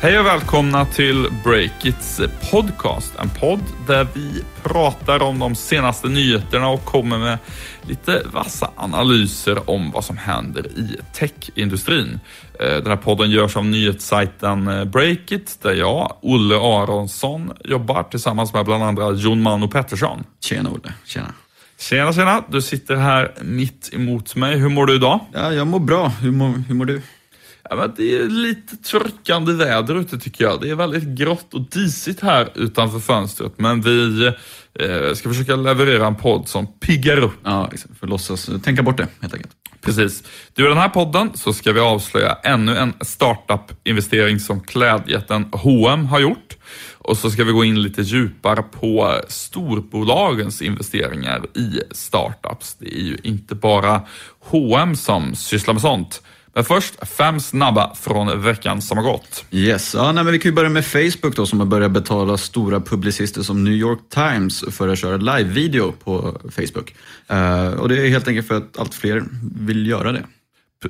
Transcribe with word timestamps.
Hej 0.00 0.18
och 0.18 0.26
välkomna 0.26 0.84
till 0.84 1.26
Breakits 1.44 2.20
podcast. 2.50 3.12
En 3.18 3.30
podd 3.30 3.60
där 3.86 4.06
vi 4.14 4.44
pratar 4.62 5.22
om 5.22 5.38
de 5.38 5.54
senaste 5.54 6.08
nyheterna 6.08 6.68
och 6.68 6.84
kommer 6.84 7.18
med 7.18 7.38
lite 7.82 8.22
vassa 8.32 8.70
analyser 8.76 9.70
om 9.70 9.90
vad 9.90 10.04
som 10.04 10.16
händer 10.16 10.66
i 10.66 10.96
techindustrin. 11.12 12.20
Eh, 12.60 12.66
den 12.66 12.86
här 12.86 12.96
podden 12.96 13.30
görs 13.30 13.56
av 13.56 13.64
nyhetssajten 13.64 14.68
eh, 14.68 14.84
Breakit 14.84 15.58
där 15.62 15.74
jag, 15.74 16.16
Olle 16.22 16.56
Aronsson, 16.56 17.52
jobbar 17.64 18.02
tillsammans 18.02 18.52
med 18.52 18.64
bland 18.64 18.82
andra 18.82 19.12
Jon 19.12 19.42
Mano 19.42 19.68
Pettersson. 19.68 20.24
Tjena 20.40 20.70
Olle, 20.70 20.92
tjena. 21.04 21.32
Tjena, 21.78 22.12
tjena. 22.12 22.44
Du 22.48 22.62
sitter 22.62 22.96
här 22.96 23.34
mitt 23.40 23.90
emot 23.92 24.36
mig. 24.36 24.56
Hur 24.58 24.68
mår 24.68 24.86
du 24.86 24.94
idag? 24.94 25.20
Ja, 25.32 25.52
jag 25.52 25.66
mår 25.66 25.80
bra. 25.80 26.08
Hur 26.08 26.30
mår, 26.30 26.64
hur 26.68 26.74
mår 26.74 26.84
du? 26.84 27.02
Ja, 27.70 27.76
men 27.76 27.92
det 27.96 28.16
är 28.16 28.28
lite 28.28 28.76
tryckande 28.76 29.52
väder 29.52 29.94
ute 29.94 30.18
tycker 30.18 30.44
jag. 30.44 30.60
Det 30.60 30.70
är 30.70 30.74
väldigt 30.74 31.04
grått 31.04 31.54
och 31.54 31.60
disigt 31.60 32.20
här 32.20 32.48
utanför 32.54 32.98
fönstret. 32.98 33.52
Men 33.56 33.80
vi 33.80 34.26
eh, 34.74 35.14
ska 35.14 35.28
försöka 35.28 35.56
leverera 35.56 36.06
en 36.06 36.16
podd 36.16 36.48
som 36.48 36.66
piggar 36.66 37.18
upp. 37.18 37.34
Ja, 37.44 37.70
för 38.00 38.06
låtsas 38.06 38.50
tänka 38.64 38.82
bort 38.82 38.96
det 38.96 39.08
helt 39.20 39.34
enkelt. 39.34 39.52
Precis. 39.80 40.22
Du, 40.54 40.64
i 40.64 40.68
den 40.68 40.78
här 40.78 40.88
podden 40.88 41.30
så 41.34 41.52
ska 41.52 41.72
vi 41.72 41.80
avslöja 41.80 42.38
ännu 42.44 42.76
en 42.76 42.92
startup-investering 43.00 44.38
som 44.38 44.60
klädjätten 44.60 45.48
H&M 45.52 46.06
har 46.06 46.20
gjort. 46.20 46.56
Och 46.98 47.16
så 47.16 47.30
ska 47.30 47.44
vi 47.44 47.52
gå 47.52 47.64
in 47.64 47.82
lite 47.82 48.02
djupare 48.02 48.62
på 48.62 49.20
storbolagens 49.28 50.62
investeringar 50.62 51.46
i 51.54 51.80
startups. 51.90 52.74
Det 52.74 52.94
är 52.94 53.02
ju 53.02 53.18
inte 53.22 53.54
bara 53.54 54.02
H&M 54.40 54.96
som 54.96 55.34
sysslar 55.34 55.74
med 55.74 55.80
sånt. 55.80 56.22
Men 56.54 56.64
först, 56.64 57.08
fem 57.08 57.40
snabba 57.40 57.94
från 57.94 58.42
veckan 58.42 58.82
som 58.82 58.98
har 58.98 59.04
gått. 59.04 59.44
Yes, 59.50 59.94
ja, 59.94 60.12
nej, 60.12 60.24
men 60.24 60.32
vi 60.32 60.38
kan 60.38 60.50
ju 60.50 60.54
börja 60.54 60.70
med 60.70 60.86
Facebook 60.86 61.36
då 61.36 61.46
som 61.46 61.58
har 61.60 61.66
börjat 61.66 61.90
betala 61.90 62.36
stora 62.36 62.80
publicister 62.80 63.42
som 63.42 63.64
New 63.64 63.74
York 63.74 63.98
Times 64.08 64.64
för 64.70 64.88
att 64.88 64.98
köra 64.98 65.16
live-video 65.16 65.92
på 65.92 66.40
Facebook. 66.50 66.94
Uh, 67.32 67.80
och 67.80 67.88
det 67.88 68.06
är 68.06 68.08
helt 68.08 68.28
enkelt 68.28 68.48
för 68.48 68.56
att 68.56 68.78
allt 68.78 68.94
fler 68.94 69.24
vill 69.60 69.86
göra 69.86 70.12
det. 70.12 70.24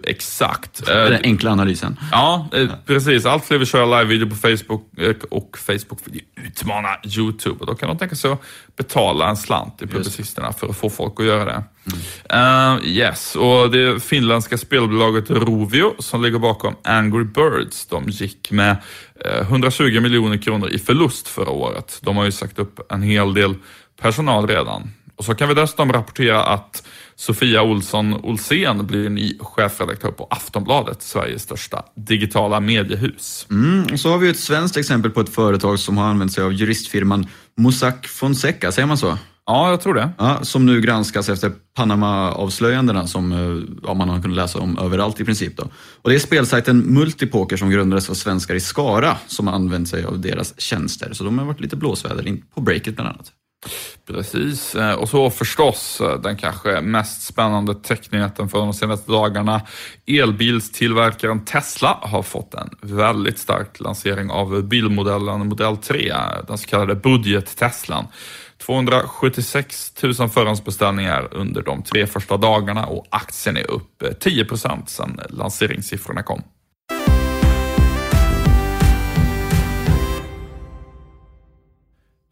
Exakt. 0.02 0.86
Den 0.86 1.20
enkla 1.22 1.50
analysen. 1.50 1.98
Ja, 2.12 2.48
precis. 2.86 3.26
Allt 3.26 3.44
fler 3.44 3.58
vill 3.58 3.66
köra 3.66 4.00
live-video 4.00 4.30
på 4.30 4.36
Facebook 4.36 4.82
och 5.30 5.58
Facebook 5.58 6.00
vill 6.04 6.22
utmana 6.46 6.88
YouTube. 7.16 7.56
Och 7.60 7.66
då 7.66 7.74
kan 7.74 7.88
de 7.88 7.98
tänka 7.98 8.16
sig 8.16 8.30
att 8.32 8.42
betala 8.76 9.28
en 9.28 9.36
slant 9.36 9.78
till 9.78 9.88
publicisterna 9.88 10.52
för 10.52 10.68
att 10.68 10.76
få 10.76 10.90
folk 10.90 11.20
att 11.20 11.26
göra 11.26 11.44
det. 11.44 11.64
Mm. 12.32 12.78
Uh, 12.78 12.86
yes, 12.86 13.36
och 13.36 13.70
det 13.70 14.02
finländska 14.02 14.58
spelbolaget 14.58 15.30
Rovio 15.30 15.94
som 15.98 16.22
ligger 16.22 16.38
bakom 16.38 16.76
Angry 16.84 17.24
Birds, 17.24 17.86
de 17.86 18.04
gick 18.08 18.50
med 18.50 18.76
uh, 19.26 19.40
120 19.40 20.00
miljoner 20.00 20.36
kronor 20.36 20.68
i 20.68 20.78
förlust 20.78 21.28
förra 21.28 21.50
året. 21.50 21.98
De 22.02 22.16
har 22.16 22.24
ju 22.24 22.32
sagt 22.32 22.58
upp 22.58 22.92
en 22.92 23.02
hel 23.02 23.34
del 23.34 23.54
personal 24.00 24.46
redan. 24.46 24.90
Och 25.16 25.24
så 25.24 25.34
kan 25.34 25.48
vi 25.48 25.54
dessutom 25.54 25.92
rapportera 25.92 26.44
att 26.44 26.82
Sofia 27.20 27.62
Olsson 27.62 28.14
Olsén 28.14 28.86
blir 28.86 29.08
ny 29.08 29.38
chefredaktör 29.38 30.10
på 30.10 30.26
Aftonbladet, 30.30 31.02
Sveriges 31.02 31.42
största 31.42 31.82
digitala 31.96 32.60
mediehus. 32.60 33.46
Mm, 33.50 33.86
och 33.92 34.00
så 34.00 34.10
har 34.10 34.18
vi 34.18 34.28
ett 34.28 34.38
svenskt 34.38 34.76
exempel 34.76 35.10
på 35.10 35.20
ett 35.20 35.34
företag 35.34 35.78
som 35.78 35.98
har 35.98 36.04
använt 36.04 36.32
sig 36.32 36.44
av 36.44 36.52
juristfirman 36.52 37.26
Mossack 37.56 38.08
Fonseca, 38.08 38.72
säger 38.72 38.86
man 38.86 38.98
så? 38.98 39.18
Ja, 39.46 39.70
jag 39.70 39.80
tror 39.80 39.94
det. 39.94 40.10
Ja, 40.18 40.38
som 40.42 40.66
nu 40.66 40.80
granskas 40.80 41.28
efter 41.28 41.52
Panama-avslöjandena 41.76 43.06
som 43.06 43.32
ja, 43.82 43.94
man 43.94 44.08
har 44.08 44.22
kunnat 44.22 44.36
läsa 44.36 44.58
om 44.58 44.78
överallt 44.78 45.20
i 45.20 45.24
princip. 45.24 45.56
Då. 45.56 45.62
Och 46.02 46.10
det 46.10 46.16
är 46.16 46.20
spelsajten 46.20 46.78
Multipoker 46.78 47.56
som 47.56 47.70
grundades 47.70 48.10
av 48.10 48.14
svenskar 48.14 48.54
i 48.54 48.60
Skara 48.60 49.16
som 49.26 49.46
har 49.46 49.54
använt 49.54 49.88
sig 49.88 50.04
av 50.04 50.20
deras 50.20 50.60
tjänster. 50.60 51.12
Så 51.12 51.24
de 51.24 51.38
har 51.38 51.46
varit 51.46 51.60
lite 51.60 51.76
blåsväder 51.76 52.36
på 52.54 52.60
breaket 52.60 52.94
bland 52.94 53.10
annat. 53.10 53.32
Precis, 54.06 54.74
eh, 54.74 54.94
och 54.94 55.08
så 55.08 55.30
förstås 55.30 56.00
eh, 56.00 56.20
den 56.20 56.36
kanske 56.36 56.80
mest 56.80 57.22
spännande 57.22 57.74
technyheten 57.74 58.48
för 58.48 58.58
de 58.58 58.74
senaste 58.74 59.12
dagarna. 59.12 59.62
Elbilstillverkaren 60.06 61.44
Tesla 61.44 61.98
har 62.02 62.22
fått 62.22 62.54
en 62.54 62.70
väldigt 62.82 63.38
stark 63.38 63.80
lansering 63.80 64.30
av 64.30 64.62
bilmodellen 64.62 65.48
Model 65.48 65.76
3, 65.76 66.14
den 66.46 66.58
så 66.58 66.68
kallade 66.68 66.94
budget-Teslan. 66.94 68.06
276 68.58 69.92
000 70.02 70.14
förhandsbeställningar 70.14 71.28
under 71.30 71.62
de 71.62 71.82
tre 71.82 72.06
första 72.06 72.36
dagarna 72.36 72.86
och 72.86 73.06
aktien 73.10 73.56
är 73.56 73.70
upp 73.70 74.02
eh, 74.02 74.12
10 74.12 74.44
procent 74.44 74.90
sedan 74.90 75.20
lanseringssiffrorna 75.28 76.22
kom. 76.22 76.42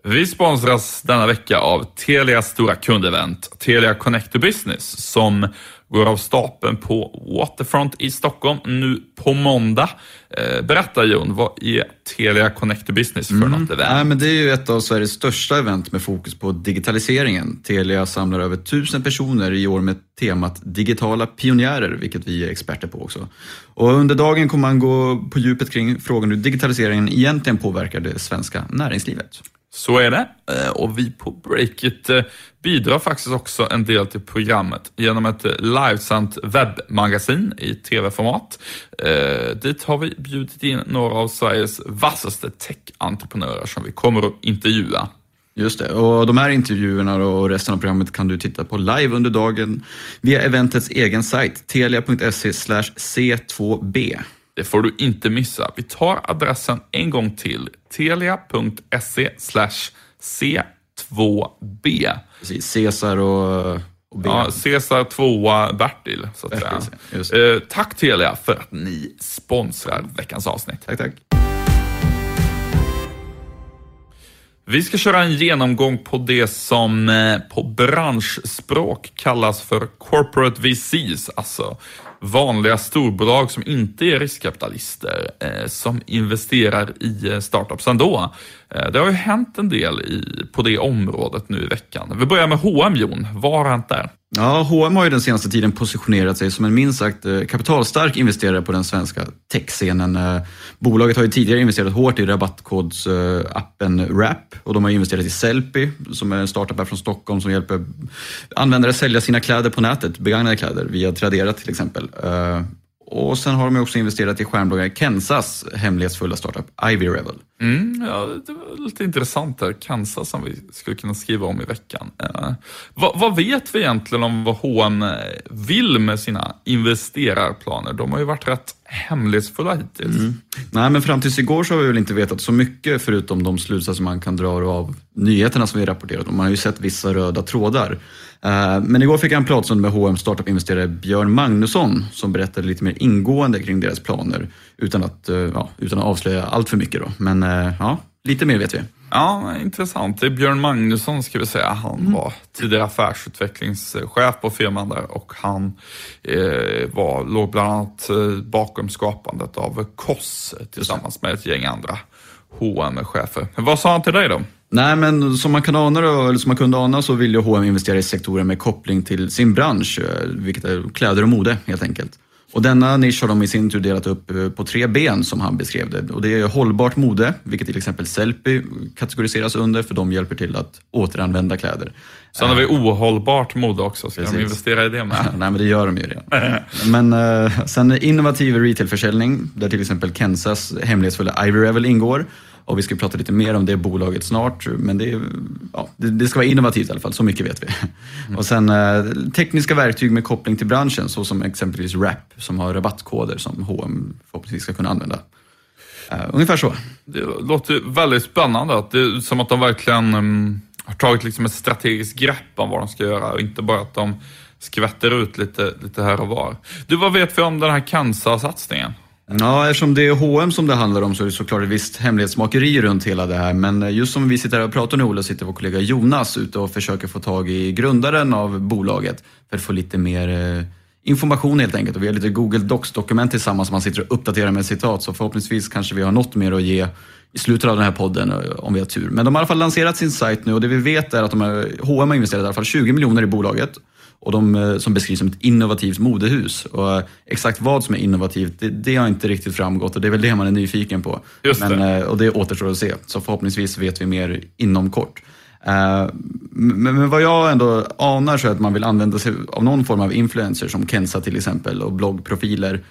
Vi 0.08 0.26
sponsras 0.26 1.02
denna 1.02 1.26
vecka 1.26 1.58
av 1.58 1.84
Telias 1.94 2.50
stora 2.50 2.74
kundevent, 2.74 3.58
Telia 3.58 3.94
Connect 3.94 4.32
to 4.32 4.38
Business, 4.38 5.10
som 5.12 5.48
går 5.88 6.06
av 6.06 6.16
stapeln 6.16 6.76
på 6.76 7.24
Waterfront 7.38 7.94
i 7.98 8.10
Stockholm 8.10 8.58
nu 8.64 9.02
på 9.24 9.32
måndag. 9.32 9.90
Eh, 10.30 10.62
berätta 10.62 11.04
Jon, 11.04 11.34
vad 11.34 11.62
är 11.62 11.84
Telia 12.16 12.50
Connect 12.50 12.86
to 12.86 12.92
Business 12.92 13.28
för 13.28 13.34
mm. 13.34 13.50
något 13.50 13.70
event? 13.70 13.90
Ja, 13.90 14.04
men 14.04 14.18
det 14.18 14.26
är 14.28 14.32
ju 14.32 14.50
ett 14.50 14.70
av 14.70 14.80
Sveriges 14.80 15.10
största 15.10 15.58
event 15.58 15.92
med 15.92 16.02
fokus 16.02 16.38
på 16.38 16.52
digitaliseringen. 16.52 17.62
Telia 17.62 18.06
samlar 18.06 18.40
över 18.40 18.56
tusen 18.56 19.02
personer 19.02 19.52
i 19.52 19.66
år 19.66 19.80
med 19.80 19.96
temat 20.20 20.60
digitala 20.64 21.26
pionjärer, 21.26 21.90
vilket 21.90 22.28
vi 22.28 22.44
är 22.44 22.50
experter 22.50 22.88
på 22.88 23.02
också. 23.02 23.28
Och 23.74 23.92
under 23.92 24.14
dagen 24.14 24.48
kommer 24.48 24.68
man 24.68 24.78
gå 24.78 25.24
på 25.30 25.38
djupet 25.38 25.70
kring 25.70 26.00
frågan 26.00 26.30
hur 26.30 26.36
digitaliseringen 26.36 27.08
egentligen 27.08 27.56
påverkar 27.56 28.00
det 28.00 28.18
svenska 28.18 28.64
näringslivet. 28.70 29.42
Så 29.76 29.98
är 29.98 30.10
det. 30.10 30.28
Eh, 30.50 30.70
och 30.70 30.98
vi 30.98 31.10
på 31.10 31.30
Breakit 31.30 32.10
eh, 32.10 32.22
bidrar 32.62 32.98
faktiskt 32.98 33.28
också 33.28 33.68
en 33.70 33.84
del 33.84 34.06
till 34.06 34.20
programmet 34.20 34.92
genom 34.96 35.26
ett 35.26 35.44
eh, 35.44 35.52
livesänt 35.58 36.38
webbmagasin 36.42 37.54
i 37.58 37.74
tv-format. 37.74 38.58
Dit 39.62 39.82
har 39.82 39.98
vi 39.98 40.14
bjudit 40.18 40.62
in 40.62 40.80
några 40.86 41.14
av 41.14 41.28
Sveriges 41.28 41.80
vassaste 41.86 42.50
tech-entreprenörer 42.50 43.66
som 43.66 43.84
vi 43.84 43.92
kommer 43.92 44.26
att 44.26 44.32
intervjua. 44.40 45.08
Just 45.54 45.78
det, 45.78 45.92
och 45.92 46.26
de 46.26 46.38
här 46.38 46.50
intervjuerna 46.50 47.16
och 47.16 47.48
resten 47.48 47.74
av 47.74 47.78
programmet 47.78 48.12
kan 48.12 48.28
du 48.28 48.38
titta 48.38 48.64
på 48.64 48.76
live 48.76 49.16
under 49.16 49.30
dagen 49.30 49.84
via 50.20 50.42
eventets 50.42 50.90
egen 50.90 51.22
sajt, 51.22 51.66
telia.se 51.66 52.50
c2b. 52.50 54.18
Det 54.56 54.64
får 54.64 54.82
du 54.82 54.94
inte 54.98 55.30
missa. 55.30 55.70
Vi 55.76 55.82
tar 55.82 56.20
adressen 56.24 56.80
en 56.90 57.10
gång 57.10 57.36
till. 57.36 57.68
telia.se 57.96 59.30
c2b. 60.20 62.18
Precis, 62.40 62.66
Cesar 62.66 63.16
och, 63.16 63.74
och 64.10 64.18
B. 64.18 64.28
Ja, 64.28 64.50
Cesar 64.50 65.04
2 65.04 65.72
Bertil, 65.72 66.28
så 66.34 66.46
att 66.46 66.50
Bertil, 66.50 67.24
säga. 67.24 67.54
Eh, 67.54 67.60
tack 67.68 67.96
Telia 67.96 68.36
för 68.36 68.52
att 68.52 68.72
ni 68.72 69.16
sponsrar 69.20 70.04
veckans 70.16 70.46
avsnitt. 70.46 70.86
Tack, 70.86 70.98
tack. 70.98 71.12
Vi 74.64 74.82
ska 74.82 74.98
köra 74.98 75.22
en 75.22 75.32
genomgång 75.32 75.98
på 75.98 76.18
det 76.18 76.46
som 76.46 77.08
eh, 77.08 77.38
på 77.38 77.62
branschspråk 77.62 79.12
kallas 79.14 79.62
för 79.62 79.86
corporate 79.98 80.60
VCs, 80.60 81.30
alltså 81.36 81.76
vanliga 82.20 82.78
storbolag 82.78 83.50
som 83.50 83.62
inte 83.66 84.04
är 84.04 84.20
riskkapitalister 84.20 85.30
eh, 85.40 85.66
som 85.66 86.00
investerar 86.06 86.92
i 87.00 87.28
eh, 87.28 87.40
startups 87.40 87.86
ändå. 87.86 88.34
Eh, 88.74 88.90
det 88.90 88.98
har 88.98 89.06
ju 89.06 89.12
hänt 89.12 89.58
en 89.58 89.68
del 89.68 90.00
i, 90.00 90.46
på 90.52 90.62
det 90.62 90.78
området 90.78 91.48
nu 91.48 91.62
i 91.62 91.66
veckan. 91.66 92.16
Vi 92.18 92.26
börjar 92.26 92.46
med 92.46 92.58
H&M 92.58 92.96
Jon, 92.96 93.26
vad 93.32 93.52
har 93.52 93.70
hänt 93.70 93.88
där? 93.88 94.10
Ja, 94.36 94.62
H&M 94.62 94.96
har 94.96 95.04
ju 95.04 95.10
den 95.10 95.20
senaste 95.20 95.48
tiden 95.48 95.72
positionerat 95.72 96.38
sig 96.38 96.50
som 96.50 96.64
en 96.64 96.74
minst 96.74 96.98
sagt 96.98 97.24
eh, 97.24 97.40
kapitalstark 97.40 98.16
investerare 98.16 98.62
på 98.62 98.72
den 98.72 98.84
svenska 98.84 99.26
techscenen. 99.52 100.16
Eh, 100.16 100.42
bolaget 100.78 101.16
har 101.16 101.24
ju 101.24 101.30
tidigare 101.30 101.60
investerat 101.60 101.92
hårt 101.92 102.18
i 102.18 102.26
rabattkodsappen 102.26 104.06
Wrap 104.16 104.54
och 104.62 104.74
de 104.74 104.84
har 104.84 104.90
investerat 104.90 105.24
i 105.24 105.30
Sellpy 105.30 105.88
som 106.12 106.32
är 106.32 106.36
en 106.36 106.48
startup 106.48 106.78
här 106.78 106.84
från 106.84 106.98
Stockholm 106.98 107.40
som 107.40 107.50
hjälper 107.50 107.84
användare 108.56 108.92
sälja 108.92 109.20
sina 109.20 109.40
kläder 109.40 109.70
på 109.70 109.80
nätet, 109.80 110.18
begagnade 110.18 110.56
kläder, 110.56 110.84
via 110.84 111.12
Tradera 111.12 111.52
till 111.52 111.70
exempel. 111.70 112.08
Och 113.06 113.38
sen 113.38 113.54
har 113.54 113.64
de 113.64 113.76
också 113.76 113.98
investerat 113.98 114.40
i 114.40 114.44
stjärnbloggaren 114.44 114.94
Kensas 114.94 115.64
hemlighetsfulla 115.74 116.36
startup 116.36 116.66
Ivy 116.90 117.08
Revel. 117.08 117.34
Mm, 117.60 118.04
ja, 118.08 118.28
det 118.46 118.52
var 118.52 118.84
lite 118.84 119.04
intressant 119.04 119.58
där. 119.58 119.72
Kansas 119.72 120.28
som 120.28 120.44
vi 120.44 120.56
skulle 120.72 120.96
kunna 120.96 121.14
skriva 121.14 121.46
om 121.46 121.60
i 121.60 121.64
veckan. 121.64 122.10
Eh, 122.18 122.52
vad, 122.94 123.18
vad, 123.18 123.36
vet 123.36 123.74
vi 123.74 123.78
egentligen 123.78 124.24
om 124.24 124.44
vad 124.44 124.56
H&M 124.56 125.04
vill 125.50 125.98
med 125.98 126.20
sina 126.20 126.56
investerarplaner? 126.64 127.92
De 127.92 128.12
har 128.12 128.18
ju 128.18 128.24
varit 128.24 128.48
rätt 128.48 128.74
hemlighetsfulla 128.84 129.74
hittills. 129.74 130.16
Mm. 130.16 130.34
Nej, 130.70 130.90
men 130.90 131.02
fram 131.02 131.20
tills 131.20 131.38
igår 131.38 131.64
så 131.64 131.74
har 131.74 131.80
vi 131.80 131.86
väl 131.86 131.98
inte 131.98 132.14
vetat 132.14 132.40
så 132.40 132.52
mycket 132.52 133.02
förutom 133.02 133.42
de 133.42 133.58
slutsatser 133.58 134.02
man 134.02 134.20
kan 134.20 134.36
dra 134.36 134.48
av 134.48 134.94
nyheterna 135.14 135.66
som 135.66 135.80
vi 135.80 135.86
rapporterat 135.86 136.28
om. 136.28 136.36
Man 136.36 136.46
har 136.46 136.50
ju 136.50 136.56
sett 136.56 136.80
vissa 136.80 137.14
röda 137.14 137.42
trådar. 137.42 137.98
Eh, 138.42 138.80
men 138.80 139.02
igår 139.02 139.18
fick 139.18 139.32
jag 139.32 139.38
en 139.38 139.44
pratstund 139.44 139.80
med 139.80 139.90
H&M 139.90 140.16
startup-investerare 140.16 140.88
Björn 140.88 141.32
Magnusson 141.32 142.04
som 142.12 142.32
berättade 142.32 142.66
lite 142.66 142.84
mer 142.84 142.94
ingående 142.96 143.62
kring 143.62 143.80
deras 143.80 144.00
planer 144.00 144.48
utan 144.76 145.04
att, 145.04 145.28
eh, 145.28 145.36
ja, 145.36 145.70
utan 145.78 145.98
att 145.98 146.04
avslöja 146.04 146.44
allt 146.44 146.68
för 146.68 146.76
mycket. 146.76 147.00
Då. 147.00 147.08
Men 147.18 147.42
eh, 147.42 147.72
ja, 147.78 147.98
lite 148.24 148.46
mer 148.46 148.58
vet 148.58 148.74
vi. 148.74 148.80
Ja, 149.10 149.56
intressant. 149.62 150.20
Det 150.20 150.26
är 150.26 150.30
Björn 150.30 150.60
Magnusson 150.60 151.22
ska 151.22 151.38
vi 151.38 151.46
säga. 151.46 151.68
Han 151.68 152.00
mm. 152.00 152.12
var 152.12 152.32
tidigare 152.56 152.84
affärsutvecklingschef 152.84 154.40
på 154.40 154.50
firman 154.50 154.88
där 154.88 155.10
och 155.10 155.32
han 155.36 155.72
eh, 156.22 156.88
var, 156.92 157.24
låg 157.24 157.50
bland 157.50 157.72
annat 157.72 158.10
bakom 158.44 158.88
skapandet 158.88 159.56
av 159.56 159.86
KOS 159.96 160.54
tillsammans 160.70 161.22
med 161.22 161.34
ett 161.34 161.46
gäng 161.46 161.64
andra 161.64 161.98
hm 162.58 163.04
chefer 163.04 163.46
Vad 163.56 163.78
sa 163.78 163.92
han 163.92 164.02
till 164.02 164.12
dig 164.12 164.28
då? 164.28 164.40
Nej, 164.68 164.96
men 164.96 165.36
som 165.36 165.52
man, 165.52 165.62
kan 165.62 165.76
ana 165.76 166.00
då, 166.00 166.28
eller 166.28 166.38
som 166.38 166.48
man 166.48 166.56
kunde 166.56 166.76
ana 166.76 167.02
så 167.02 167.14
vill 167.14 167.34
ju 167.34 167.40
H&M 167.40 167.64
investera 167.64 167.98
i 167.98 168.02
sektorer 168.02 168.44
med 168.44 168.58
koppling 168.58 169.02
till 169.02 169.30
sin 169.30 169.54
bransch, 169.54 169.98
eh, 169.98 170.28
vilket 170.28 170.64
är 170.64 170.82
kläder 170.94 171.22
och 171.22 171.28
mode 171.28 171.56
helt 171.66 171.82
enkelt. 171.82 172.18
Och 172.52 172.62
denna 172.62 172.96
nisch 172.96 173.22
har 173.22 173.28
de 173.28 173.42
i 173.42 173.48
sin 173.48 173.70
tur 173.70 173.80
delat 173.80 174.06
upp 174.06 174.30
eh, 174.30 174.48
på 174.48 174.64
tre 174.64 174.86
ben 174.86 175.24
som 175.24 175.40
han 175.40 175.56
beskrev 175.56 175.90
det. 175.90 176.12
Och 176.12 176.22
det 176.22 176.40
är 176.40 176.48
hållbart 176.48 176.96
mode, 176.96 177.34
vilket 177.42 177.66
till 177.66 177.76
exempel 177.76 178.06
Sellpy 178.06 178.62
kategoriseras 178.96 179.56
under 179.56 179.82
för 179.82 179.94
de 179.94 180.12
hjälper 180.12 180.34
till 180.34 180.56
att 180.56 180.80
återanvända 180.90 181.56
kläder. 181.56 181.92
Sen 182.38 182.48
har 182.48 182.56
vi 182.56 182.64
ohållbart 182.64 183.54
mode 183.54 183.82
också, 183.82 184.10
ska 184.10 184.20
Precis. 184.20 184.36
de 184.36 184.42
investera 184.42 184.84
i 184.84 184.88
det 184.88 185.04
med? 185.04 185.16
Nej 185.38 185.50
men 185.50 185.54
det 185.54 185.64
gör 185.64 185.86
de 185.86 185.96
ju 185.96 186.02
redan. 186.02 186.60
men 186.86 187.14
sen 187.66 188.02
innovativ 188.02 188.56
retailförsäljning, 188.56 189.50
där 189.54 189.68
till 189.68 189.80
exempel 189.80 190.14
Kensas 190.14 190.74
hemlighetsfulla 190.82 191.46
Ivy 191.46 191.58
Revel 191.58 191.86
ingår. 191.86 192.26
Och 192.66 192.78
vi 192.78 192.82
ska 192.82 192.96
prata 192.96 193.18
lite 193.18 193.32
mer 193.32 193.54
om 193.54 193.66
det 193.66 193.76
bolaget 193.76 194.24
snart, 194.24 194.66
men 194.66 194.98
det, 194.98 195.20
ja, 195.72 195.88
det, 195.96 196.10
det 196.10 196.28
ska 196.28 196.38
vara 196.38 196.46
innovativt 196.46 196.88
i 196.88 196.90
alla 196.90 197.00
fall, 197.00 197.12
så 197.12 197.22
mycket 197.22 197.46
vet 197.46 197.62
vi. 197.62 197.66
Mm. 198.26 198.38
Och 198.38 198.46
sen 198.46 198.68
eh, 198.68 199.04
tekniska 199.34 199.74
verktyg 199.74 200.12
med 200.12 200.24
koppling 200.24 200.56
till 200.56 200.66
branschen, 200.66 201.08
så 201.08 201.24
som 201.24 201.42
exempelvis 201.42 201.94
Wrap 201.94 202.34
som 202.36 202.58
har 202.58 202.74
rabattkoder 202.74 203.38
som 203.38 203.62
H&M 203.62 204.14
förhoppningsvis 204.30 204.62
ska 204.62 204.72
kunna 204.72 204.88
använda. 204.88 205.18
Uh, 206.12 206.18
ungefär 206.32 206.56
så. 206.56 206.72
Det 207.04 207.20
låter 207.40 207.80
väldigt 207.94 208.22
spännande. 208.22 208.84
Det 208.90 208.98
är 208.98 209.20
som 209.20 209.40
att 209.40 209.48
de 209.48 209.60
verkligen 209.60 210.14
um, 210.14 210.60
har 210.84 210.94
tagit 210.94 211.24
liksom 211.24 211.44
ett 211.44 211.52
strategiskt 211.52 212.18
grepp 212.18 212.52
om 212.56 212.70
vad 212.70 212.80
de 212.80 212.88
ska 212.88 213.04
göra 213.04 213.32
och 213.32 213.40
inte 213.40 213.62
bara 213.62 213.80
att 213.80 213.94
de 213.94 214.14
skvätter 214.58 215.22
ut 215.22 215.38
lite, 215.38 215.74
lite 215.82 216.02
här 216.02 216.20
och 216.20 216.28
var. 216.28 216.56
Du, 216.86 216.96
vad 216.96 217.12
vet 217.12 217.38
vi 217.38 217.42
om 217.42 217.60
den 217.60 217.70
här 217.70 217.86
cancersatsningen? 217.86 218.92
Ja, 219.28 219.70
eftersom 219.70 219.94
det 219.94 220.06
är 220.06 220.12
H&M 220.12 220.52
som 220.52 220.66
det 220.66 220.74
handlar 220.74 221.02
om 221.02 221.14
så 221.14 221.22
är 221.22 221.26
det 221.26 221.32
såklart 221.32 221.62
ett 221.62 221.68
visst 221.68 221.96
hemlighetsmakeri 221.96 222.80
runt 222.80 223.04
hela 223.04 223.26
det 223.26 223.34
här. 223.34 223.54
Men 223.54 223.82
eh, 223.82 223.90
just 223.94 224.12
som 224.12 224.28
vi 224.28 224.38
sitter 224.38 224.58
här 224.58 224.64
och 224.64 224.72
pratar 224.72 224.96
nu, 224.96 225.04
Ola, 225.04 225.22
sitter 225.22 225.46
vår 225.46 225.52
kollega 225.52 225.78
Jonas 225.78 226.36
ute 226.36 226.58
och 226.58 226.70
försöker 226.70 227.08
få 227.08 227.20
tag 227.20 227.50
i 227.50 227.72
grundaren 227.72 228.34
av 228.34 228.60
bolaget 228.60 229.24
för 229.50 229.56
att 229.56 229.62
få 229.62 229.72
lite 229.72 229.98
mer 229.98 230.28
eh, 230.28 230.64
information 231.04 231.60
helt 231.60 231.74
enkelt. 231.74 231.96
Och 231.96 232.02
vi 232.02 232.06
har 232.06 232.14
lite 232.14 232.28
Google 232.28 232.58
Docs-dokument 232.58 233.30
tillsammans 233.30 233.68
som 233.68 233.74
man 233.74 233.82
sitter 233.82 234.00
och 234.00 234.12
uppdaterar 234.14 234.50
med 234.50 234.66
citat. 234.66 235.02
Så 235.02 235.14
förhoppningsvis 235.14 235.68
kanske 235.68 235.94
vi 235.94 236.02
har 236.02 236.12
något 236.12 236.34
mer 236.34 236.52
att 236.52 236.62
ge 236.62 236.86
i 237.32 237.38
slutet 237.38 237.70
av 237.70 237.76
den 237.76 237.84
här 237.84 237.92
podden 237.92 238.32
eh, 238.32 238.38
om 238.58 238.74
vi 238.74 238.80
har 238.80 238.86
tur. 238.86 239.10
Men 239.10 239.24
de 239.24 239.34
har 239.34 239.40
i 239.40 239.42
alla 239.42 239.48
fall 239.48 239.58
lanserat 239.58 239.96
sin 239.96 240.10
sajt 240.10 240.46
nu 240.46 240.54
och 240.54 240.60
det 240.60 240.68
vi 240.68 240.76
vet 240.76 241.14
är 241.14 241.22
att 241.22 241.30
de 241.30 241.40
har, 241.40 241.68
H&M 241.82 242.08
har 242.08 242.14
investerat 242.14 242.42
i 242.42 242.44
alla 242.44 242.54
fall 242.54 242.64
20 242.64 242.92
miljoner 242.92 243.22
i 243.22 243.26
bolaget 243.26 243.78
och 244.20 244.32
de 244.32 244.54
eh, 244.54 244.78
som 244.78 244.94
beskrivs 244.94 245.18
som 245.18 245.28
ett 245.28 245.40
innovativt 245.40 245.98
modehus. 245.98 246.64
Och 246.64 246.92
eh, 246.92 247.04
exakt 247.26 247.60
vad 247.60 247.84
som 247.84 247.94
är 247.94 247.98
innovativt, 247.98 248.60
det, 248.60 248.68
det, 248.68 248.96
har 248.96 249.08
inte 249.08 249.28
riktigt 249.28 249.56
framgått 249.56 249.96
och 249.96 250.02
det 250.02 250.08
är 250.08 250.10
väl 250.10 250.20
det 250.20 250.34
man 250.34 250.46
är 250.46 250.50
nyfiken 250.50 251.02
på. 251.02 251.20
Just 251.42 251.60
Men, 251.60 251.78
det. 251.78 252.04
Och 252.04 252.18
det 252.18 252.30
återstår 252.30 252.70
att 252.70 252.76
se, 252.76 252.94
så 253.06 253.20
förhoppningsvis 253.20 253.78
vet 253.78 254.00
vi 254.00 254.06
mer 254.06 254.40
inom 254.56 254.90
kort. 254.90 255.22
Men, 256.50 256.80
men 256.80 257.10
vad 257.10 257.22
jag 257.22 257.52
ändå 257.52 257.86
anar 257.98 258.36
så 258.36 258.48
är 258.48 258.52
att 258.52 258.60
man 258.60 258.72
vill 258.72 258.84
använda 258.84 259.18
sig 259.18 259.32
av 259.48 259.64
någon 259.64 259.84
form 259.84 260.00
av 260.00 260.12
influencer 260.12 260.68
som 260.68 260.86
Kensa 260.86 261.20
till 261.20 261.36
exempel 261.36 261.82
och 261.82 261.92
bloggprofiler 261.92 262.84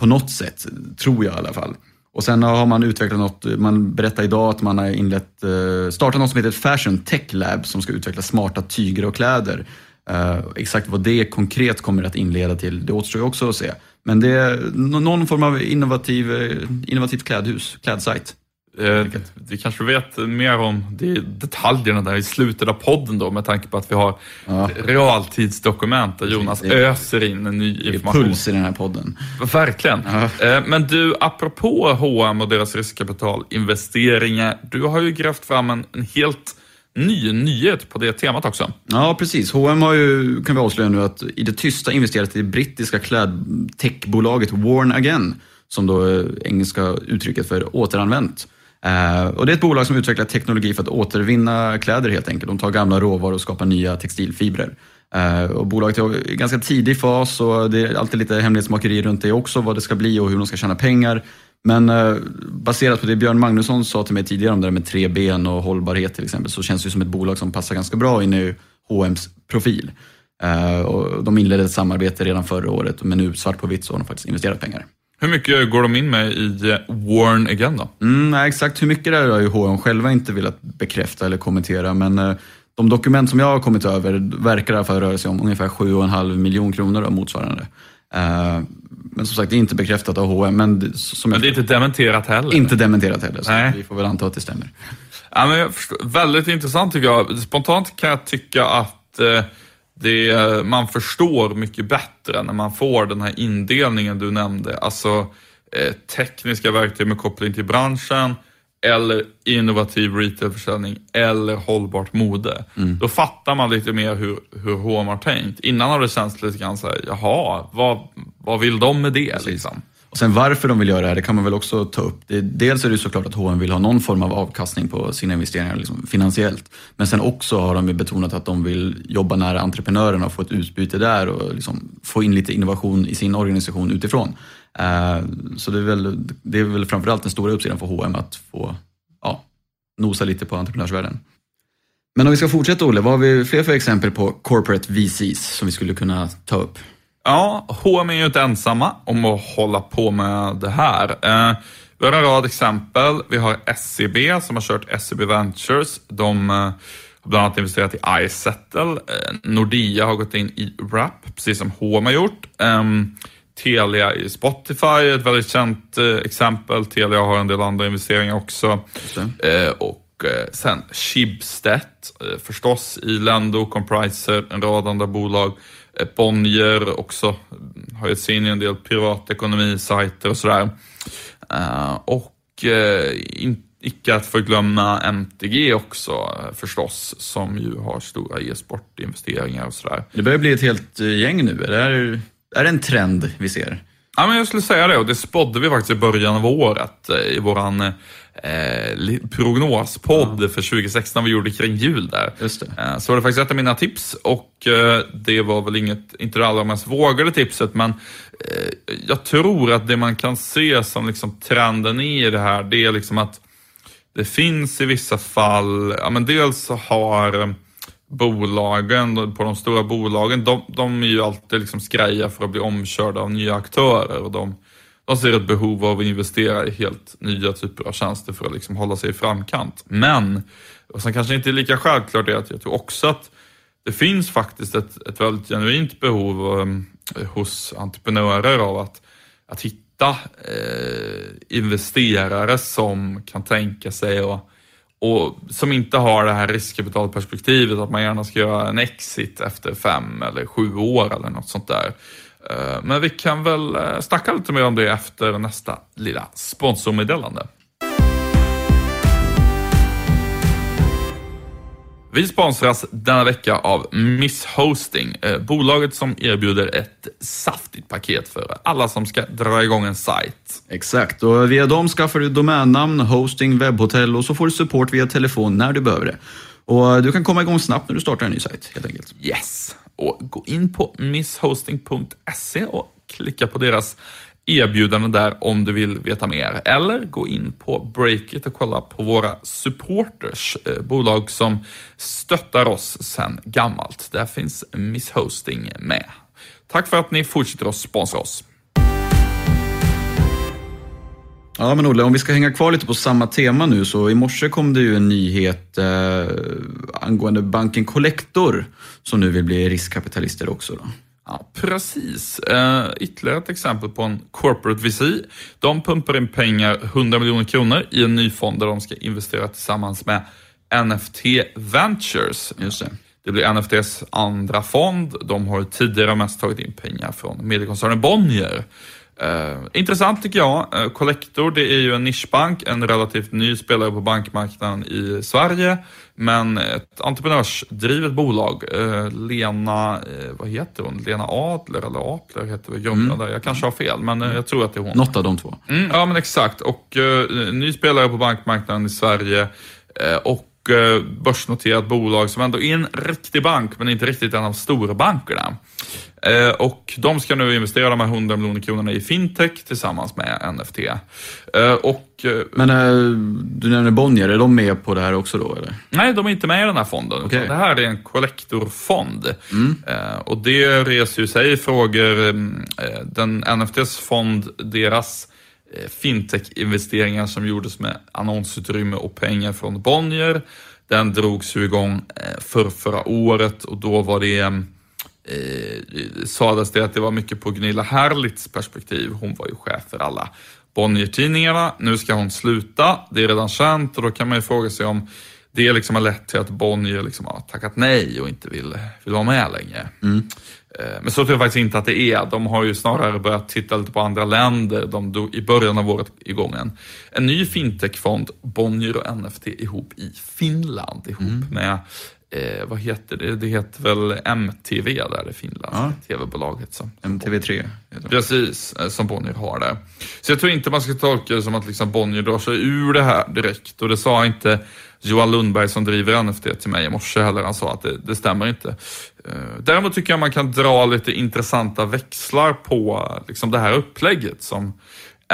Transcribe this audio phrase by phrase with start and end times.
[0.00, 0.66] på något sätt,
[0.98, 1.74] tror jag i alla fall.
[2.14, 5.44] Och sen har man utvecklat något, man berättar idag att man har inlett,
[5.92, 9.66] startat något som heter Fashion Tech Lab som ska utveckla smarta tyger och kläder
[10.10, 13.72] Uh, exakt vad det konkret kommer att inleda till, det återstår ju också att se.
[14.04, 16.56] Men det är någon form av innovativ, eh,
[16.86, 18.34] innovativt klädhus, klädsajt.
[18.78, 23.44] Eh, vi kanske vet mer om det, detaljerna där i slutet av podden då med
[23.44, 24.70] tanke på att vi har ja.
[24.84, 28.22] realtidsdokument där Jonas det, öser in en ny information.
[28.22, 29.18] Det är puls i den här podden.
[29.52, 30.00] Verkligen.
[30.06, 30.46] Ja.
[30.46, 36.06] Eh, men du, apropå H&M och deras riskkapitalinvesteringar, du har ju grävt fram en, en
[36.14, 36.56] helt
[36.94, 38.72] ny nyhet på det temat också.
[38.86, 39.52] Ja, precis.
[39.52, 42.98] H&M har ju, kan vi avslöja nu, att i det tysta investerat i det brittiska
[42.98, 45.34] klädtechbolaget Worn Again,
[45.68, 48.48] som då är engelska uttrycket för återanvänt.
[48.84, 52.48] Eh, och det är ett bolag som utvecklar teknologi för att återvinna kläder helt enkelt.
[52.48, 54.74] De tar gamla råvaror och skapar nya textilfibrer.
[55.14, 59.22] Eh, och bolaget är i ganska tidig fas och det är alltid lite hemlighetsmakeri runt
[59.22, 61.24] det också, vad det ska bli och hur de ska tjäna pengar.
[61.64, 62.16] Men eh,
[62.48, 65.46] baserat på det Björn Magnusson sa till mig tidigare om det där med tre ben
[65.46, 68.34] och hållbarhet till exempel, så känns det som ett bolag som passar ganska bra in
[68.34, 68.54] i
[68.88, 69.90] H&M's profil.
[70.42, 73.92] Eh, och de inledde ett samarbete redan förra året, men nu svart på vitt så
[73.92, 74.86] har de faktiskt investerat pengar.
[75.20, 77.88] Hur mycket går de in med i eh, Warn Again då?
[78.00, 81.36] Mm, nej, exakt hur mycket det är har ju H&M själva inte velat bekräfta eller
[81.36, 82.34] kommentera, men eh,
[82.74, 85.68] de dokument som jag har kommit över verkar i alla fall röra sig om ungefär
[85.68, 87.66] 7,5 miljoner kronor och motsvarande.
[89.16, 91.74] Men som sagt, det är inte bekräftat av H&M men, som men det är inte
[91.74, 92.54] dementerat heller?
[92.54, 93.72] Inte dementerat heller, så Nej.
[93.76, 94.70] vi får väl anta att det stämmer.
[95.30, 97.38] Ja, men förstår, väldigt intressant tycker jag.
[97.38, 99.44] Spontant kan jag tycka att eh,
[99.94, 104.76] det, man förstår mycket bättre när man får den här indelningen du nämnde.
[104.76, 105.26] Alltså
[105.72, 108.34] eh, tekniska verktyg med koppling till branschen,
[108.82, 112.64] eller innovativ retailförsäljning eller hållbart mode.
[112.76, 112.98] Mm.
[112.98, 115.60] Då fattar man lite mer hur, hur H&M har tänkt.
[115.60, 118.08] Innan har det känts lite grann såhär, jaha, vad,
[118.38, 119.82] vad vill de med det liksom?
[120.12, 122.20] Och sen varför de vill göra det här, det kan man väl också ta upp.
[122.26, 125.34] Det, dels är det såklart att H&M vill ha någon form av avkastning på sina
[125.34, 126.70] investeringar liksom, finansiellt.
[126.96, 130.52] Men sen också har de betonat att de vill jobba nära entreprenörerna och få ett
[130.52, 134.36] utbyte där och liksom få in lite innovation i sin organisation utifrån.
[134.78, 135.20] Eh,
[135.56, 138.74] så det är, väl, det är väl framförallt den stora uppsidan för H&M att få
[139.22, 139.44] ja,
[140.00, 141.20] nosa lite på entreprenörsvärlden.
[142.16, 145.56] Men om vi ska fortsätta Olle, vad har vi fler för exempel på corporate VCs
[145.56, 146.78] som vi skulle kunna ta upp?
[147.24, 151.10] Ja, H&M är ju inte ensamma om att hålla på med det här.
[151.10, 151.56] Eh,
[151.98, 153.22] vi har en rad exempel.
[153.30, 156.00] Vi har SCB som har kört SCB Ventures.
[156.08, 156.72] De eh, har
[157.24, 158.82] bland annat investerat i iSettle.
[158.90, 162.46] Eh, Nordea har gått in i Wrap, precis som H&M har gjort.
[162.58, 162.82] Eh,
[163.62, 166.86] Telia i Spotify, ett väldigt känt eh, exempel.
[166.86, 168.80] Telia har en del andra investeringar också.
[169.38, 171.80] Eh, och eh, sen Schibsted,
[172.44, 175.52] förstås i Lendo, Compriser, en rad andra bolag.
[176.00, 177.36] Eh, Bonnier också,
[178.00, 180.68] har gett sig in i en del privatekonomisajter och sådär.
[181.50, 183.12] Eh, och eh,
[183.80, 186.12] icke att förglömma MTG också
[186.54, 190.04] förstås, som ju har stora e-sportinvesteringar och sådär.
[190.12, 191.64] Det börjar bli ett helt gäng nu.
[191.64, 192.20] Är det, här,
[192.56, 193.82] är det en trend vi ser?
[194.16, 197.10] Ja, men jag skulle säga det och det spådde vi faktiskt i början av året
[197.30, 197.92] i våran
[198.34, 202.32] eh, prognospodd för 2016 vi gjorde kring jul där.
[202.40, 202.82] Just det.
[202.82, 206.14] Eh, Så var det faktiskt ett av mina tips och eh, det var väl inget,
[206.18, 210.84] inte det allra mest vågade tipset men eh, jag tror att det man kan se
[210.84, 213.40] som liksom trenden i det här det är liksom att
[214.14, 217.48] det finns i vissa fall, ja men dels har eh,
[218.10, 222.60] bolagen, på de stora bolagen, de, de är ju alltid liksom skreja för att bli
[222.60, 224.54] omkörda av nya aktörer och de,
[225.12, 228.52] de ser ett behov av att investera i helt nya typer av tjänster för att
[228.52, 229.84] liksom hålla sig i framkant.
[229.86, 230.42] Men,
[230.88, 233.30] och sen kanske inte är lika självklart är att jag tror också att
[233.84, 236.60] det finns faktiskt ett, ett väldigt genuint behov
[237.16, 239.02] eh, hos entreprenörer av att,
[239.48, 240.08] att hitta
[240.48, 244.50] eh, investerare som kan tänka sig och,
[245.00, 249.74] och som inte har det här riskkapitalperspektivet att man gärna ska göra en exit efter
[249.74, 251.92] fem eller sju år eller något sånt där.
[252.50, 257.46] Eh, Men vi kan väl eh, snacka lite mer om det efter nästa lilla sponsormeddelande.
[262.14, 268.58] Vi sponsras denna vecka av Miss Hosting, eh, bolaget som erbjuder ett saftigt paket för
[268.64, 270.62] alla som ska dra igång en sajt.
[270.68, 275.06] Exakt, och via dem skaffar du domännamn, hosting, webbhotell och så får du support via
[275.06, 276.16] telefon när du behöver det.
[276.64, 279.14] Och du kan komma igång snabbt när du startar en ny sajt, helt enkelt.
[279.20, 279.76] Yes!
[279.96, 283.96] Och gå in på misshosting.se och klicka på deras
[284.46, 286.62] erbjudande där om du vill veta mer.
[286.64, 291.58] Eller gå in på Breakit och kolla på våra supporters, eh, bolag som
[291.96, 294.08] stöttar oss sedan gammalt.
[294.12, 296.04] Där finns misshosting med.
[296.66, 298.44] Tack för att ni fortsätter att sponsra oss.
[301.58, 304.14] Ja, men Olle, om vi ska hänga kvar lite på samma tema nu så i
[304.14, 305.84] morse kom det ju en nyhet eh,
[307.02, 308.64] angående banken Collector
[309.02, 310.74] som nu vill bli riskkapitalister också.
[310.74, 310.84] Då.
[311.26, 312.40] Ja, precis.
[312.50, 315.02] Uh, ytterligare ett exempel på en corporate VC.
[315.58, 319.48] De pumpar in pengar, 100 miljoner kronor, i en ny fond där de ska investera
[319.48, 320.22] tillsammans med
[320.84, 322.52] NFT Ventures.
[322.58, 322.90] Just det.
[323.24, 325.14] Det blir NFTs andra fond.
[325.24, 328.64] De har tidigare mest tagit in pengar från mediekoncernen Bonnier.
[329.22, 330.66] Eh, intressant tycker jag.
[330.74, 335.78] Eh, Collector, det är ju en nischbank, en relativt ny spelare på bankmarknaden i Sverige.
[336.14, 338.64] Men ett entreprenörsdrivet bolag.
[338.72, 339.98] Eh, Lena,
[340.38, 341.02] vad heter hon?
[341.06, 343.28] Lena Adler eller Apler heter väl grundaren där.
[343.28, 344.96] Jag kanske har fel, men jag tror att det är hon.
[344.96, 345.54] Något av de två.
[345.68, 346.60] Mm, ja, men exakt.
[346.60, 346.96] Och
[347.52, 349.48] ny spelare på bankmarknaden i Sverige.
[350.24, 350.48] Och
[351.24, 355.56] börsnoterat bolag som ändå är en riktig bank, men inte riktigt en av storbankerna.
[356.26, 360.54] Eh, och de ska nu investera de här 100 miljoner kronorna i fintech tillsammans med
[360.54, 360.78] NFT.
[361.54, 362.68] Eh, och eh, Men
[363.60, 365.54] du nämner Bonnier, är de med på det här också då?
[365.56, 365.74] Eller?
[365.90, 367.22] Nej, de är inte med i den här fonden.
[367.24, 367.48] Okej.
[367.48, 369.26] Det här är en kollektorfond.
[369.86, 372.28] Eh, och det reser ju sig frågor.
[372.28, 372.34] eh,
[373.04, 375.28] Den NFTs fond, deras
[376.02, 380.42] fintech-investeringar som gjordes med annonsutrymme och pengar från Bonnier.
[380.88, 382.02] Den drogs ju igång
[382.38, 384.52] för förra året och då var det
[385.24, 389.10] eh, sades det att det var mycket på Gunilla Herlitz perspektiv.
[389.12, 390.28] Hon var ju chef för alla
[390.74, 391.74] Bonnier-tidningarna.
[391.78, 394.86] Nu ska hon sluta, det är redan känt och då kan man ju fråga sig
[394.86, 395.08] om
[395.54, 399.14] det liksom har lett till att Bonnier liksom har tackat nej och inte vill, vill
[399.14, 399.88] vara med längre.
[400.78, 402.26] Eh, Men så tror jag faktiskt inte att det är.
[402.30, 404.86] De har ju snarare börjat titta lite på andra länder.
[404.86, 406.78] De drog i början av året igång en,
[407.10, 411.06] en ny fintechfond, Bonnier och NFT ihop i Finland.
[411.08, 411.78] Ihop med,
[412.32, 413.36] eh, vad heter det?
[413.36, 416.74] Det heter väl MTV där, det finländska tv-bolaget.
[416.74, 418.08] Som, MTV3 heter de.
[418.08, 419.76] Precis, eh, som Bonnier har där.
[420.20, 422.92] Så jag tror inte man ska tolka det som att liksom Bonnier drar sig ur
[422.92, 423.82] det här direkt.
[423.82, 424.58] Och det sa inte
[425.00, 427.42] Johan Lundberg som driver NFT till mig i morse heller.
[427.42, 428.68] Han sa att det, det stämmer inte.
[429.28, 433.72] Eh, Däremot tycker jag man kan dra lite intressanta växlar på eh, liksom det här
[433.72, 434.72] upplägget som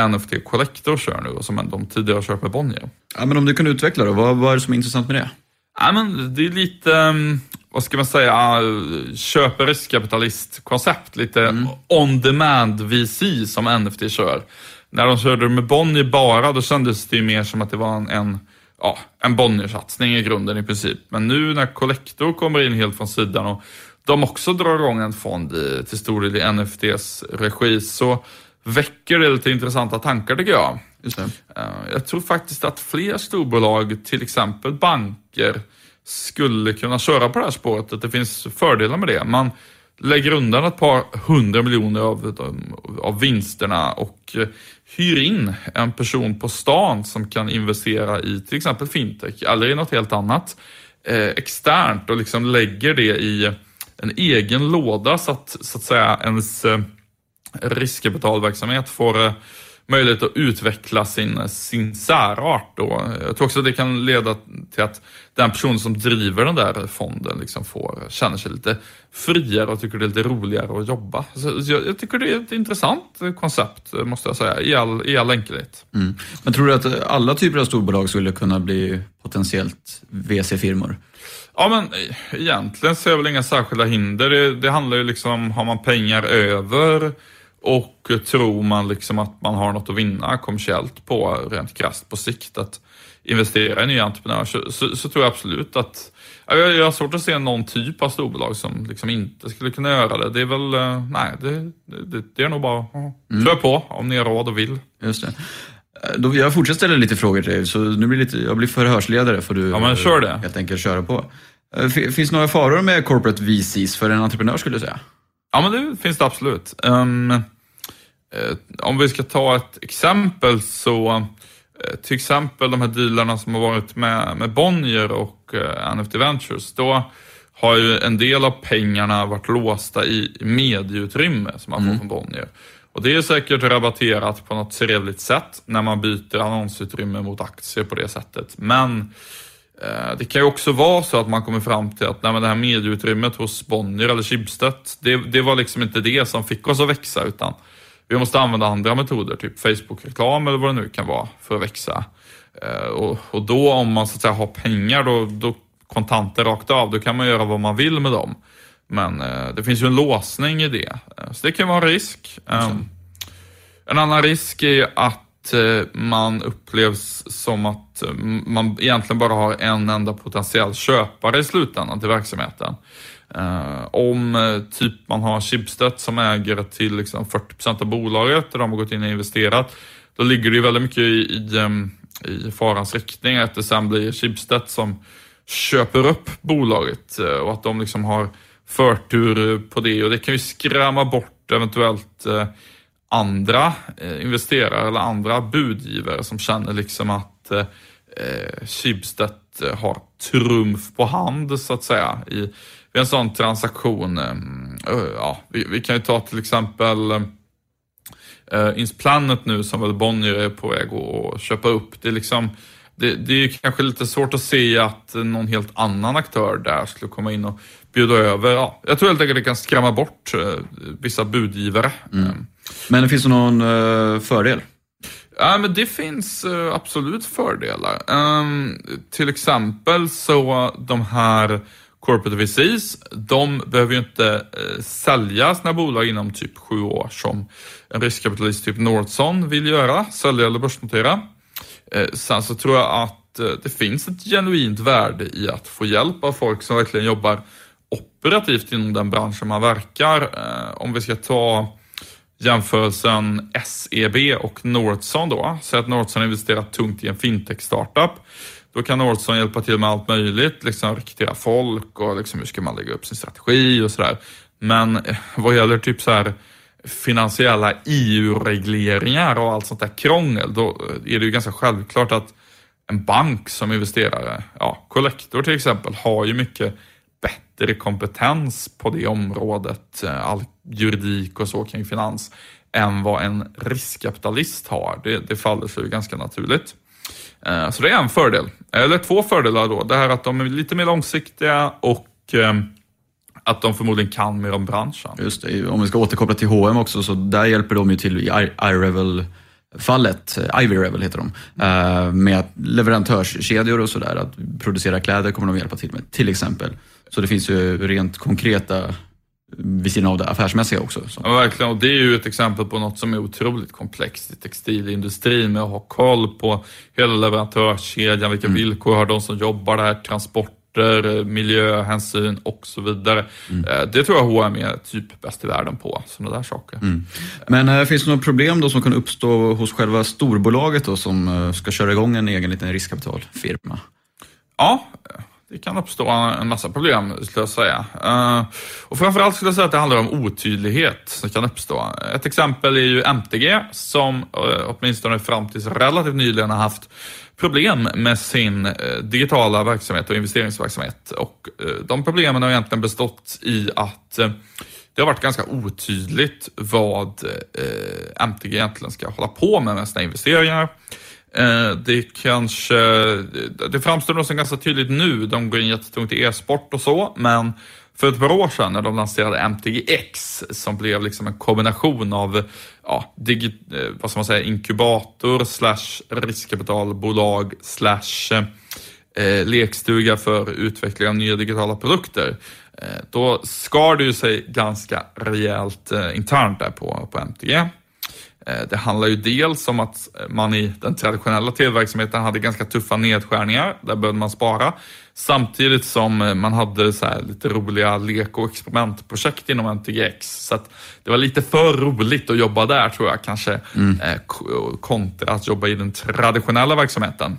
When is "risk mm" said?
161.88-162.88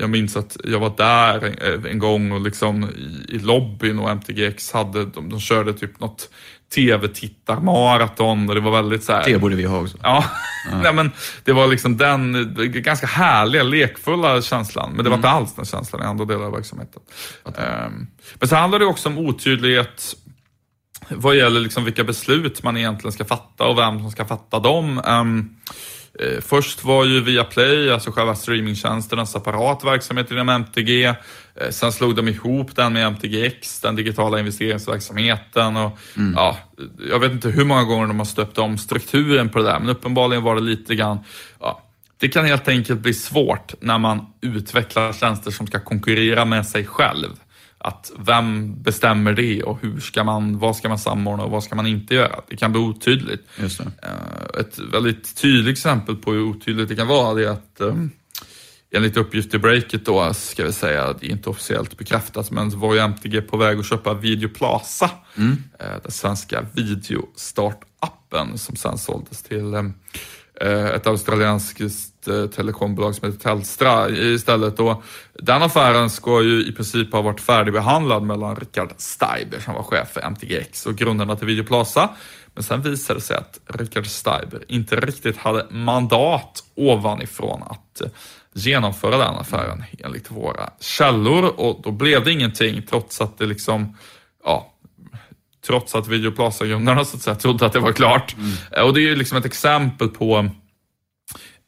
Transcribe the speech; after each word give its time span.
Jag 0.00 0.10
minns 0.10 0.36
att 0.36 0.56
jag 0.64 0.80
var 0.80 0.92
där 0.96 1.56
en 1.86 1.98
gång 1.98 2.32
och 2.32 2.40
liksom 2.40 2.88
i 3.28 3.38
lobbyn 3.38 3.98
och 3.98 4.10
MTGX 4.10 4.72
hade, 4.72 5.04
de, 5.04 5.28
de 5.28 5.40
körde 5.40 5.72
typ 5.72 6.00
något 6.00 6.28
tv-tittarmaraton 6.74 8.48
och 8.48 8.54
det 8.54 8.60
var 8.60 8.70
väldigt 8.70 9.04
så 9.04 9.12
här, 9.12 9.24
Det 9.24 9.38
borde 9.38 9.56
vi 9.56 9.64
ha 9.64 9.80
också. 9.80 9.96
Ja, 10.02 10.24
ja. 10.70 10.76
Nej, 10.82 10.92
men 10.92 11.10
det 11.44 11.52
var 11.52 11.66
liksom 11.66 11.96
den 11.96 12.54
ganska 12.72 13.06
härliga, 13.06 13.62
lekfulla 13.62 14.42
känslan. 14.42 14.92
Men 14.92 15.04
det 15.04 15.10
var 15.10 15.16
mm. 15.16 15.18
inte 15.18 15.28
alls 15.28 15.54
den 15.54 15.64
känslan 15.64 16.02
i 16.02 16.04
andra 16.04 16.24
delar 16.24 16.44
av 16.44 16.52
verksamheten. 16.52 17.02
Um, 17.44 18.06
men 18.34 18.48
så 18.48 18.56
handlar 18.56 18.78
det 18.78 18.84
också 18.84 19.08
om 19.08 19.18
otydlighet 19.18 20.14
vad 21.08 21.36
gäller 21.36 21.60
liksom 21.60 21.84
vilka 21.84 22.04
beslut 22.04 22.62
man 22.62 22.76
egentligen 22.76 23.12
ska 23.12 23.24
fatta 23.24 23.64
och 23.64 23.78
vem 23.78 23.98
som 23.98 24.10
ska 24.10 24.24
fatta 24.24 24.58
dem. 24.58 25.02
Um, 25.06 25.56
Eh, 26.20 26.40
först 26.40 26.84
var 26.84 27.04
ju 27.04 27.20
Viaplay, 27.20 27.90
alltså 27.90 28.10
själva 28.10 28.34
streamingtjänsten, 28.34 29.18
en 29.18 29.26
separat 29.26 29.84
verksamhet 29.84 30.30
inom 30.30 30.48
MTG. 30.48 31.04
Eh, 31.04 31.70
sen 31.70 31.92
slog 31.92 32.16
de 32.16 32.28
ihop 32.28 32.76
den 32.76 32.92
med 32.92 33.06
MTGX, 33.06 33.80
den 33.80 33.96
digitala 33.96 34.38
investeringsverksamheten. 34.38 35.76
Och, 35.76 35.98
mm. 36.16 36.34
ja, 36.36 36.58
jag 37.10 37.18
vet 37.18 37.32
inte 37.32 37.48
hur 37.48 37.64
många 37.64 37.84
gånger 37.84 38.06
de 38.06 38.18
har 38.18 38.26
stöpt 38.26 38.58
om 38.58 38.78
strukturen 38.78 39.48
på 39.48 39.58
det 39.58 39.64
där, 39.64 39.78
men 39.80 39.88
uppenbarligen 39.88 40.42
var 40.42 40.54
det 40.54 40.60
lite 40.60 40.94
grann 40.94 41.18
ja, 41.60 41.82
det 42.18 42.28
kan 42.28 42.44
helt 42.44 42.68
enkelt 42.68 43.00
bli 43.00 43.14
svårt 43.14 43.74
när 43.80 43.98
man 43.98 44.26
utvecklar 44.40 45.12
tjänster 45.12 45.50
som 45.50 45.66
ska 45.66 45.80
konkurrera 45.80 46.44
med 46.44 46.66
sig 46.66 46.86
själv 46.86 47.30
att 47.84 48.12
vem 48.18 48.82
bestämmer 48.82 49.32
det 49.32 49.62
och 49.62 49.78
hur 49.82 50.00
ska 50.00 50.24
man, 50.24 50.58
vad 50.58 50.76
ska 50.76 50.88
man 50.88 50.98
samordna 50.98 51.44
och 51.44 51.50
vad 51.50 51.64
ska 51.64 51.74
man 51.74 51.86
inte 51.86 52.14
göra? 52.14 52.40
Det 52.48 52.56
kan 52.56 52.72
bli 52.72 52.80
otydligt. 52.80 53.48
Eh, 54.02 54.60
ett 54.60 54.78
väldigt 54.78 55.36
tydligt 55.36 55.72
exempel 55.72 56.16
på 56.16 56.32
hur 56.32 56.42
otydligt 56.42 56.88
det 56.88 56.96
kan 56.96 57.06
vara 57.06 57.40
är 57.40 57.46
att 57.46 57.76
um, 57.78 58.10
enligt 58.90 59.16
uppgift 59.16 59.54
i 59.54 59.58
breaket 59.58 60.06
då, 60.06 60.34
ska 60.34 60.64
vi 60.64 60.72
säga, 60.72 61.14
det 61.20 61.26
är 61.26 61.30
inte 61.30 61.50
officiellt 61.50 61.98
bekräftat, 61.98 62.50
men 62.50 62.80
var 62.80 62.94
ju 62.94 63.00
MTG 63.00 63.42
på 63.42 63.56
väg 63.56 63.78
att 63.78 63.86
köpa 63.86 64.14
Videoplaza, 64.14 65.10
mm. 65.36 65.56
Eh, 65.78 66.02
den 66.02 66.12
svenska 66.12 66.66
videostartappen 66.72 68.58
som 68.58 68.76
sen 68.76 68.98
såldes 68.98 69.42
till 69.42 69.74
Eh, 70.62 70.86
ett 70.86 71.06
australiensiskt 71.06 72.28
eh, 72.28 72.46
telekombolag 72.46 73.14
som 73.14 73.28
heter 73.28 73.40
Telstra 73.42 74.10
istället. 74.10 74.80
Och 74.80 75.02
den 75.32 75.62
affären 75.62 76.10
ska 76.10 76.42
ju 76.42 76.66
i 76.66 76.72
princip 76.72 77.12
ha 77.12 77.22
varit 77.22 77.40
färdigbehandlad 77.40 78.22
mellan 78.22 78.56
Richard 78.56 78.92
Steiber 78.96 79.60
som 79.60 79.74
var 79.74 79.82
chef 79.82 80.08
för 80.08 80.20
MTGX 80.20 80.86
och 80.86 80.96
grundarna 80.96 81.36
till 81.36 81.46
Videoplaza. 81.46 82.10
Men 82.54 82.64
sen 82.64 82.82
visade 82.82 83.18
det 83.18 83.22
sig 83.22 83.36
att 83.36 83.60
Richard 83.66 84.06
Steiber 84.06 84.64
inte 84.68 84.96
riktigt 84.96 85.36
hade 85.36 85.66
mandat 85.70 86.64
ovanifrån 86.74 87.62
att 87.62 88.00
eh, 88.00 88.08
genomföra 88.52 89.18
den 89.18 89.34
affären 89.34 89.84
enligt 89.98 90.30
våra 90.30 90.70
källor 90.80 91.44
och 91.44 91.82
då 91.82 91.90
blev 91.90 92.24
det 92.24 92.32
ingenting 92.32 92.82
trots 92.82 93.20
att 93.20 93.38
det 93.38 93.46
liksom, 93.46 93.96
ja, 94.44 94.71
trots 95.66 95.94
att 95.94 96.08
Videoplaza-grundarna 96.08 97.04
så 97.04 97.16
att 97.16 97.22
säga 97.22 97.36
trodde 97.36 97.66
att 97.66 97.72
det 97.72 97.80
var 97.80 97.92
klart. 97.92 98.36
Mm. 98.36 98.86
Och 98.86 98.94
det 98.94 99.00
är 99.00 99.02
ju 99.02 99.16
liksom 99.16 99.38
ett 99.38 99.44
exempel 99.44 100.08
på 100.08 100.50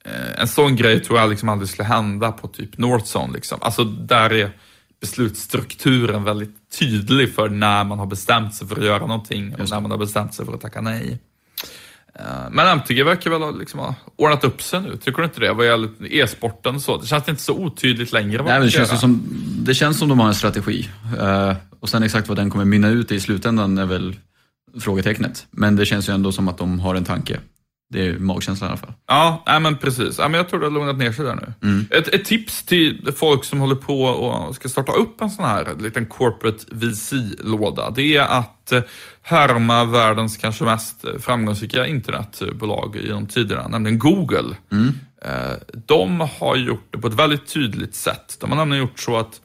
Eh, 0.05 0.41
en 0.41 0.49
sån 0.49 0.77
grej 0.77 1.03
tror 1.03 1.19
jag 1.19 1.31
liksom 1.31 1.49
aldrig 1.49 1.69
skulle 1.69 1.89
hända 1.89 2.33
på 2.33 2.49
typ 2.49 2.79
Northzone. 2.79 3.33
Liksom. 3.33 3.59
Alltså 3.63 3.85
där 3.85 4.33
är 4.33 4.51
beslutsstrukturen 5.01 6.25
väldigt 6.25 6.79
tydlig 6.79 7.35
för 7.35 7.49
när 7.49 7.85
man 7.85 7.99
har 7.99 8.07
bestämt 8.07 8.55
sig 8.55 8.69
för 8.69 8.77
att 8.77 8.85
göra 8.85 9.07
någonting 9.07 9.55
och 9.55 9.71
när 9.71 9.81
man 9.81 9.91
har 9.91 9.99
bestämt 9.99 10.35
sig 10.35 10.47
för 10.47 10.55
att 10.55 10.61
tacka 10.61 10.81
nej. 10.81 11.19
Eh, 12.19 12.51
men 12.51 12.67
MTG 12.67 13.03
verkar 13.03 13.31
väl 13.31 13.43
ha, 13.43 13.51
liksom 13.51 13.81
ha 13.81 13.95
ordnat 14.17 14.45
upp 14.45 14.63
sig 14.63 14.81
nu, 14.81 14.97
tycker 14.97 15.19
du 15.19 15.25
inte 15.25 15.41
det? 15.41 15.53
Vad 15.53 15.67
gäller 15.67 15.91
e-sporten 16.13 16.81
så. 16.81 16.97
Det 16.97 17.07
känns 17.07 17.29
inte 17.29 17.43
så 17.43 17.55
otydligt 17.55 18.13
längre. 18.13 18.43
Nej, 18.43 18.61
det, 18.61 18.71
känns 18.71 19.01
som, 19.01 19.23
det 19.59 19.75
känns 19.75 19.99
som 19.99 20.09
de 20.09 20.21
har 20.21 20.29
en 20.29 20.35
strategi. 20.35 20.89
Uh, 21.21 21.53
och 21.81 21.89
sen 21.89 22.03
exakt 22.03 22.29
vad 22.29 22.37
den 22.37 22.51
kommer 22.51 22.65
mynna 22.65 22.89
ut 22.89 23.13
i 23.13 23.21
slutändan 23.21 23.79
är 23.79 23.87
väl 23.87 24.17
frågetecknet. 24.81 25.47
Men 25.51 25.77
det 25.77 25.87
känns 25.87 26.09
ju 26.09 26.13
ändå 26.13 26.33
som 26.33 26.49
att 26.49 26.59
de 26.59 26.81
har 26.81 26.95
en 26.95 27.05
tanke. 27.05 27.39
Det 27.93 28.09
är 28.09 28.19
magkänslan 28.19 28.69
i 28.69 28.71
alla 28.71 28.81
fall. 28.81 28.93
Ja, 29.07 29.43
nej, 29.47 29.61
men 29.61 29.77
precis. 29.77 30.19
Ja, 30.19 30.29
men 30.29 30.39
jag 30.39 30.49
tror 30.49 30.61
det 30.61 30.67
har 30.67 30.71
lugnat 30.71 30.97
ner 30.97 31.13
sig 31.13 31.25
där 31.25 31.35
nu. 31.35 31.69
Mm. 31.69 31.87
Ett, 31.91 32.09
ett, 32.09 32.25
tips 32.25 32.63
till 32.63 33.13
folk 33.17 33.45
som 33.45 33.61
håller 33.61 33.75
på 33.75 34.05
och 34.05 34.55
ska 34.55 34.69
starta 34.69 34.93
upp 34.93 35.21
en 35.21 35.31
sån 35.31 35.45
här 35.45 35.75
liten 35.81 36.07
corporate 36.07 36.65
VC-låda. 36.71 37.91
Det 37.91 38.17
är 38.17 38.23
att 38.23 38.73
eh, 38.73 38.83
härma 39.23 39.85
världens 39.85 40.37
kanske 40.37 40.65
mest 40.65 41.05
framgångsrika 41.21 41.87
internetbolag 41.87 42.97
genom 43.05 43.27
tiderna, 43.27 43.69
nämligen 43.69 43.99
Google. 43.99 44.57
Mm. 44.73 44.93
Eh, 45.23 45.57
de 45.87 46.21
har 46.21 46.57
gjort 46.57 46.87
det 46.91 46.99
på 46.99 47.07
ett 47.07 47.15
väldigt 47.15 47.47
tydligt 47.47 47.95
sätt. 47.95 48.37
De 48.41 48.51
har 48.51 48.57
nämligen 48.57 48.85
gjort 48.85 49.01
så 49.01 49.17
att 49.17 49.41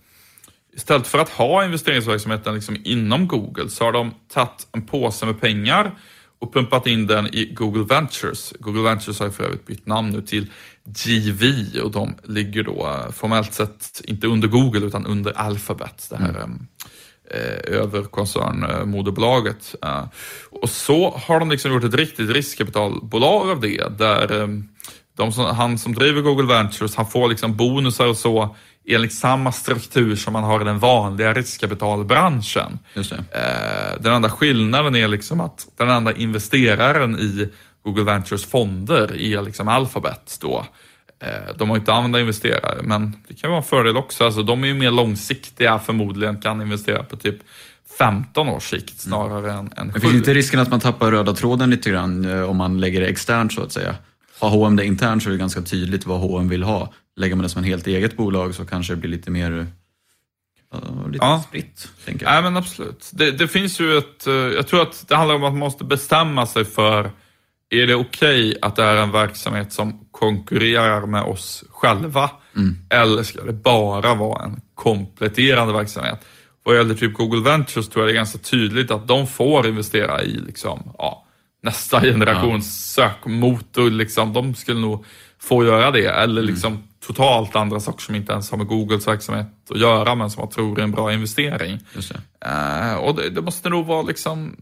istället 0.75 1.08
för 1.08 1.19
att 1.19 1.30
ha 1.30 1.65
investeringsverksamheten 1.65 2.56
liksom 2.56 2.78
inom 2.84 3.28
Google 3.28 3.69
så 3.69 3.84
har 3.84 3.91
de 3.91 4.13
tagit 4.34 4.67
en 4.71 4.82
påse 4.82 5.25
med 5.25 5.41
pengar 5.41 5.91
och 6.39 6.54
pumpat 6.54 6.88
in 6.88 7.08
den 7.08 7.28
i 7.36 7.45
Google 7.45 7.84
Ventures. 7.84 8.54
Google 8.60 8.82
Ventures 8.82 9.19
har 9.19 9.30
för 9.30 9.43
övrigt 9.43 9.65
bytt 9.65 9.86
namn 9.86 10.10
nu 10.10 10.21
till 10.21 10.47
GV 10.86 11.80
och 11.84 11.91
de 11.91 12.15
ligger 12.23 12.63
då 12.63 12.88
eh, 12.88 13.12
formellt 13.12 13.54
sett 13.54 14.02
inte 14.04 14.28
under 14.28 14.47
Google 14.47 14.86
utan 14.86 15.06
under 15.06 15.38
Alphabet, 15.38 16.08
det 16.10 16.17
här 16.17 16.30
mm. 16.30 16.67
eh, 17.32 17.80
över 17.80 18.04
koncernmoderbolaget. 18.04 19.75
Eh, 19.84 20.06
och 20.49 20.69
så 20.69 21.12
har 21.12 21.39
de 21.39 21.52
liksom 21.52 21.73
gjort 21.73 21.84
ett 21.84 21.93
riktigt 21.93 22.30
riskkapitalbolag 22.30 23.49
av 23.49 23.60
det 23.60 23.97
där 23.97 24.41
eh, 24.41 24.47
de 25.17 25.32
som, 25.32 25.45
han 25.45 25.78
som 25.78 25.93
driver 25.93 26.21
Google 26.21 26.47
Ventures, 26.47 26.95
han 26.95 27.08
får 27.08 27.30
liksom 27.30 27.56
bonusar 27.56 28.08
och 28.08 28.17
så 28.17 28.56
enligt 28.88 29.13
samma 29.13 29.52
struktur 29.52 30.15
som 30.15 30.34
man 30.34 30.44
har 30.44 30.62
i 30.62 30.63
den 30.63 30.80
vanliga 30.80 31.34
riskkapitalbranschen. 31.34 32.80
Eh, 32.96 34.02
den 34.02 34.13
enda 34.13 34.30
skillnaden 34.30 34.96
är 34.96 35.08
liksom 35.08 35.42
att 35.42 35.68
den 35.78 35.89
enda 35.89 36.13
investeraren 36.13 37.20
i 37.20 37.50
Google 37.84 38.04
Ventures 38.04 38.46
fonder 38.46 39.22
är 39.22 39.42
liksom 39.42 39.68
Alphabet 39.68 40.38
då. 40.42 40.65
Eh, 41.24 41.56
de 41.58 41.70
har 41.70 41.78
inte 41.78 41.94
andra 41.94 42.20
investerare, 42.20 42.80
men 42.84 43.15
det 43.28 43.34
kan 43.34 43.50
vara 43.50 43.62
en 43.62 43.65
fördel 43.65 43.98
också. 43.98 44.26
Alltså, 44.26 44.44
de 44.44 44.63
är 44.63 44.68
ju 44.68 44.74
mer 44.74 44.92
långsiktiga 44.92 45.80
förmodligen, 45.80 46.42
kan 46.42 46.62
investera 46.62 47.04
på 47.04 47.15
typ 47.15 47.38
15 47.98 48.50
års 48.50 48.70
sikt 48.70 49.00
snarare 49.00 49.52
mm. 49.52 49.60
än, 49.60 49.72
än 49.78 49.88
Men 49.88 50.02
finns 50.02 50.13
inte 50.13 50.34
risken 50.34 50.60
att 50.60 50.70
man 50.70 50.80
tappar 50.80 51.12
röda 51.12 51.34
tråden 51.34 51.70
lite 51.70 51.89
grann 51.89 52.26
eh, 52.26 52.50
om 52.50 52.58
man 52.58 52.80
lägger 52.80 53.02
det 53.02 53.08
externt 53.08 53.54
så 53.54 53.62
att 53.62 53.72
säga? 53.72 53.96
Har 54.39 54.50
H&M 54.50 54.76
det 54.76 54.86
internt 54.86 55.24
så 55.24 55.30
är 55.30 55.32
det 55.32 55.39
ganska 55.39 55.62
tydligt 55.62 56.06
vad 56.06 56.20
H&M 56.20 56.50
vill 56.50 56.63
ha 56.63 56.94
lägger 57.19 57.36
man 57.36 57.43
det 57.43 57.49
som 57.49 57.60
en 57.60 57.69
helt 57.69 57.88
eget 57.88 58.17
bolag 58.17 58.55
så 58.55 58.65
kanske 58.65 58.93
det 58.93 58.97
blir 58.97 59.10
lite 59.10 59.32
mer 59.32 59.67
lite 61.12 61.25
ja. 61.25 61.43
spritt, 61.47 61.88
tänker 62.05 62.25
jag. 62.25 62.34
Nej, 62.34 62.43
men 62.43 62.58
absolut. 62.58 63.10
Det, 63.13 63.32
det, 63.32 63.47
finns 63.47 63.79
ju 63.79 63.97
ett... 63.97 64.27
Eh, 64.27 64.34
jag 64.34 64.67
tror 64.67 64.82
att 64.82 65.05
det 65.08 65.15
handlar 65.15 65.36
om 65.36 65.43
att 65.43 65.51
man 65.51 65.60
måste 65.60 65.84
bestämma 65.84 66.45
sig 66.45 66.65
för 66.65 67.12
är 67.69 67.88
det 67.88 67.95
okej 67.95 68.47
okay 68.47 68.55
att 68.62 68.75
det 68.75 68.84
är 68.84 68.97
en 68.97 69.12
verksamhet 69.12 69.73
som 69.73 70.08
konkurrerar 70.12 71.05
med 71.05 71.23
oss 71.23 71.63
själva? 71.69 72.32
Mm. 72.55 72.77
Eller 72.89 73.23
ska 73.23 73.43
det 73.43 73.53
bara 73.53 74.15
vara 74.15 74.43
en 74.43 74.62
kompletterande 74.75 75.73
verksamhet? 75.73 76.25
Vad 76.63 76.75
gäller 76.75 76.95
typ 76.95 77.13
Google 77.13 77.41
Ventures 77.51 77.89
tror 77.89 78.03
jag 78.03 78.08
det 78.08 78.13
är 78.13 78.19
ganska 78.19 78.38
tydligt 78.38 78.91
att 78.91 79.08
de 79.08 79.27
får 79.27 79.67
investera 79.67 80.21
i 80.21 80.32
liksom, 80.32 80.93
ja, 80.97 81.25
nästa 81.63 82.01
generations 82.01 82.95
ja. 82.97 83.03
sökmotor. 83.03 83.89
Liksom. 83.89 84.34
De 84.34 84.55
skulle 84.55 84.79
nog 84.79 85.05
få 85.39 85.65
göra 85.65 85.91
det. 85.91 86.05
Eller 86.05 86.41
mm. 86.41 86.45
liksom 86.45 86.73
mm. 86.73 86.88
Totalt 87.13 87.56
andra 87.56 87.80
saker 87.80 88.02
som 88.02 88.15
inte 88.15 88.32
ens 88.32 88.52
har 88.52 88.58
med 88.58 88.67
Googles 88.67 89.08
verksamhet 89.08 89.48
att 89.69 89.80
göra 89.80 90.15
men 90.15 90.30
som 90.30 90.41
jag 90.41 90.52
tror 90.52 90.80
är 90.80 90.84
en 90.84 90.91
bra 90.91 91.13
investering. 91.13 91.80
Uh, 92.45 92.93
och 92.93 93.15
det, 93.15 93.30
det, 93.30 93.41
måste 93.41 93.69
nog 93.69 93.86
vara 93.86 94.02
liksom 94.02 94.56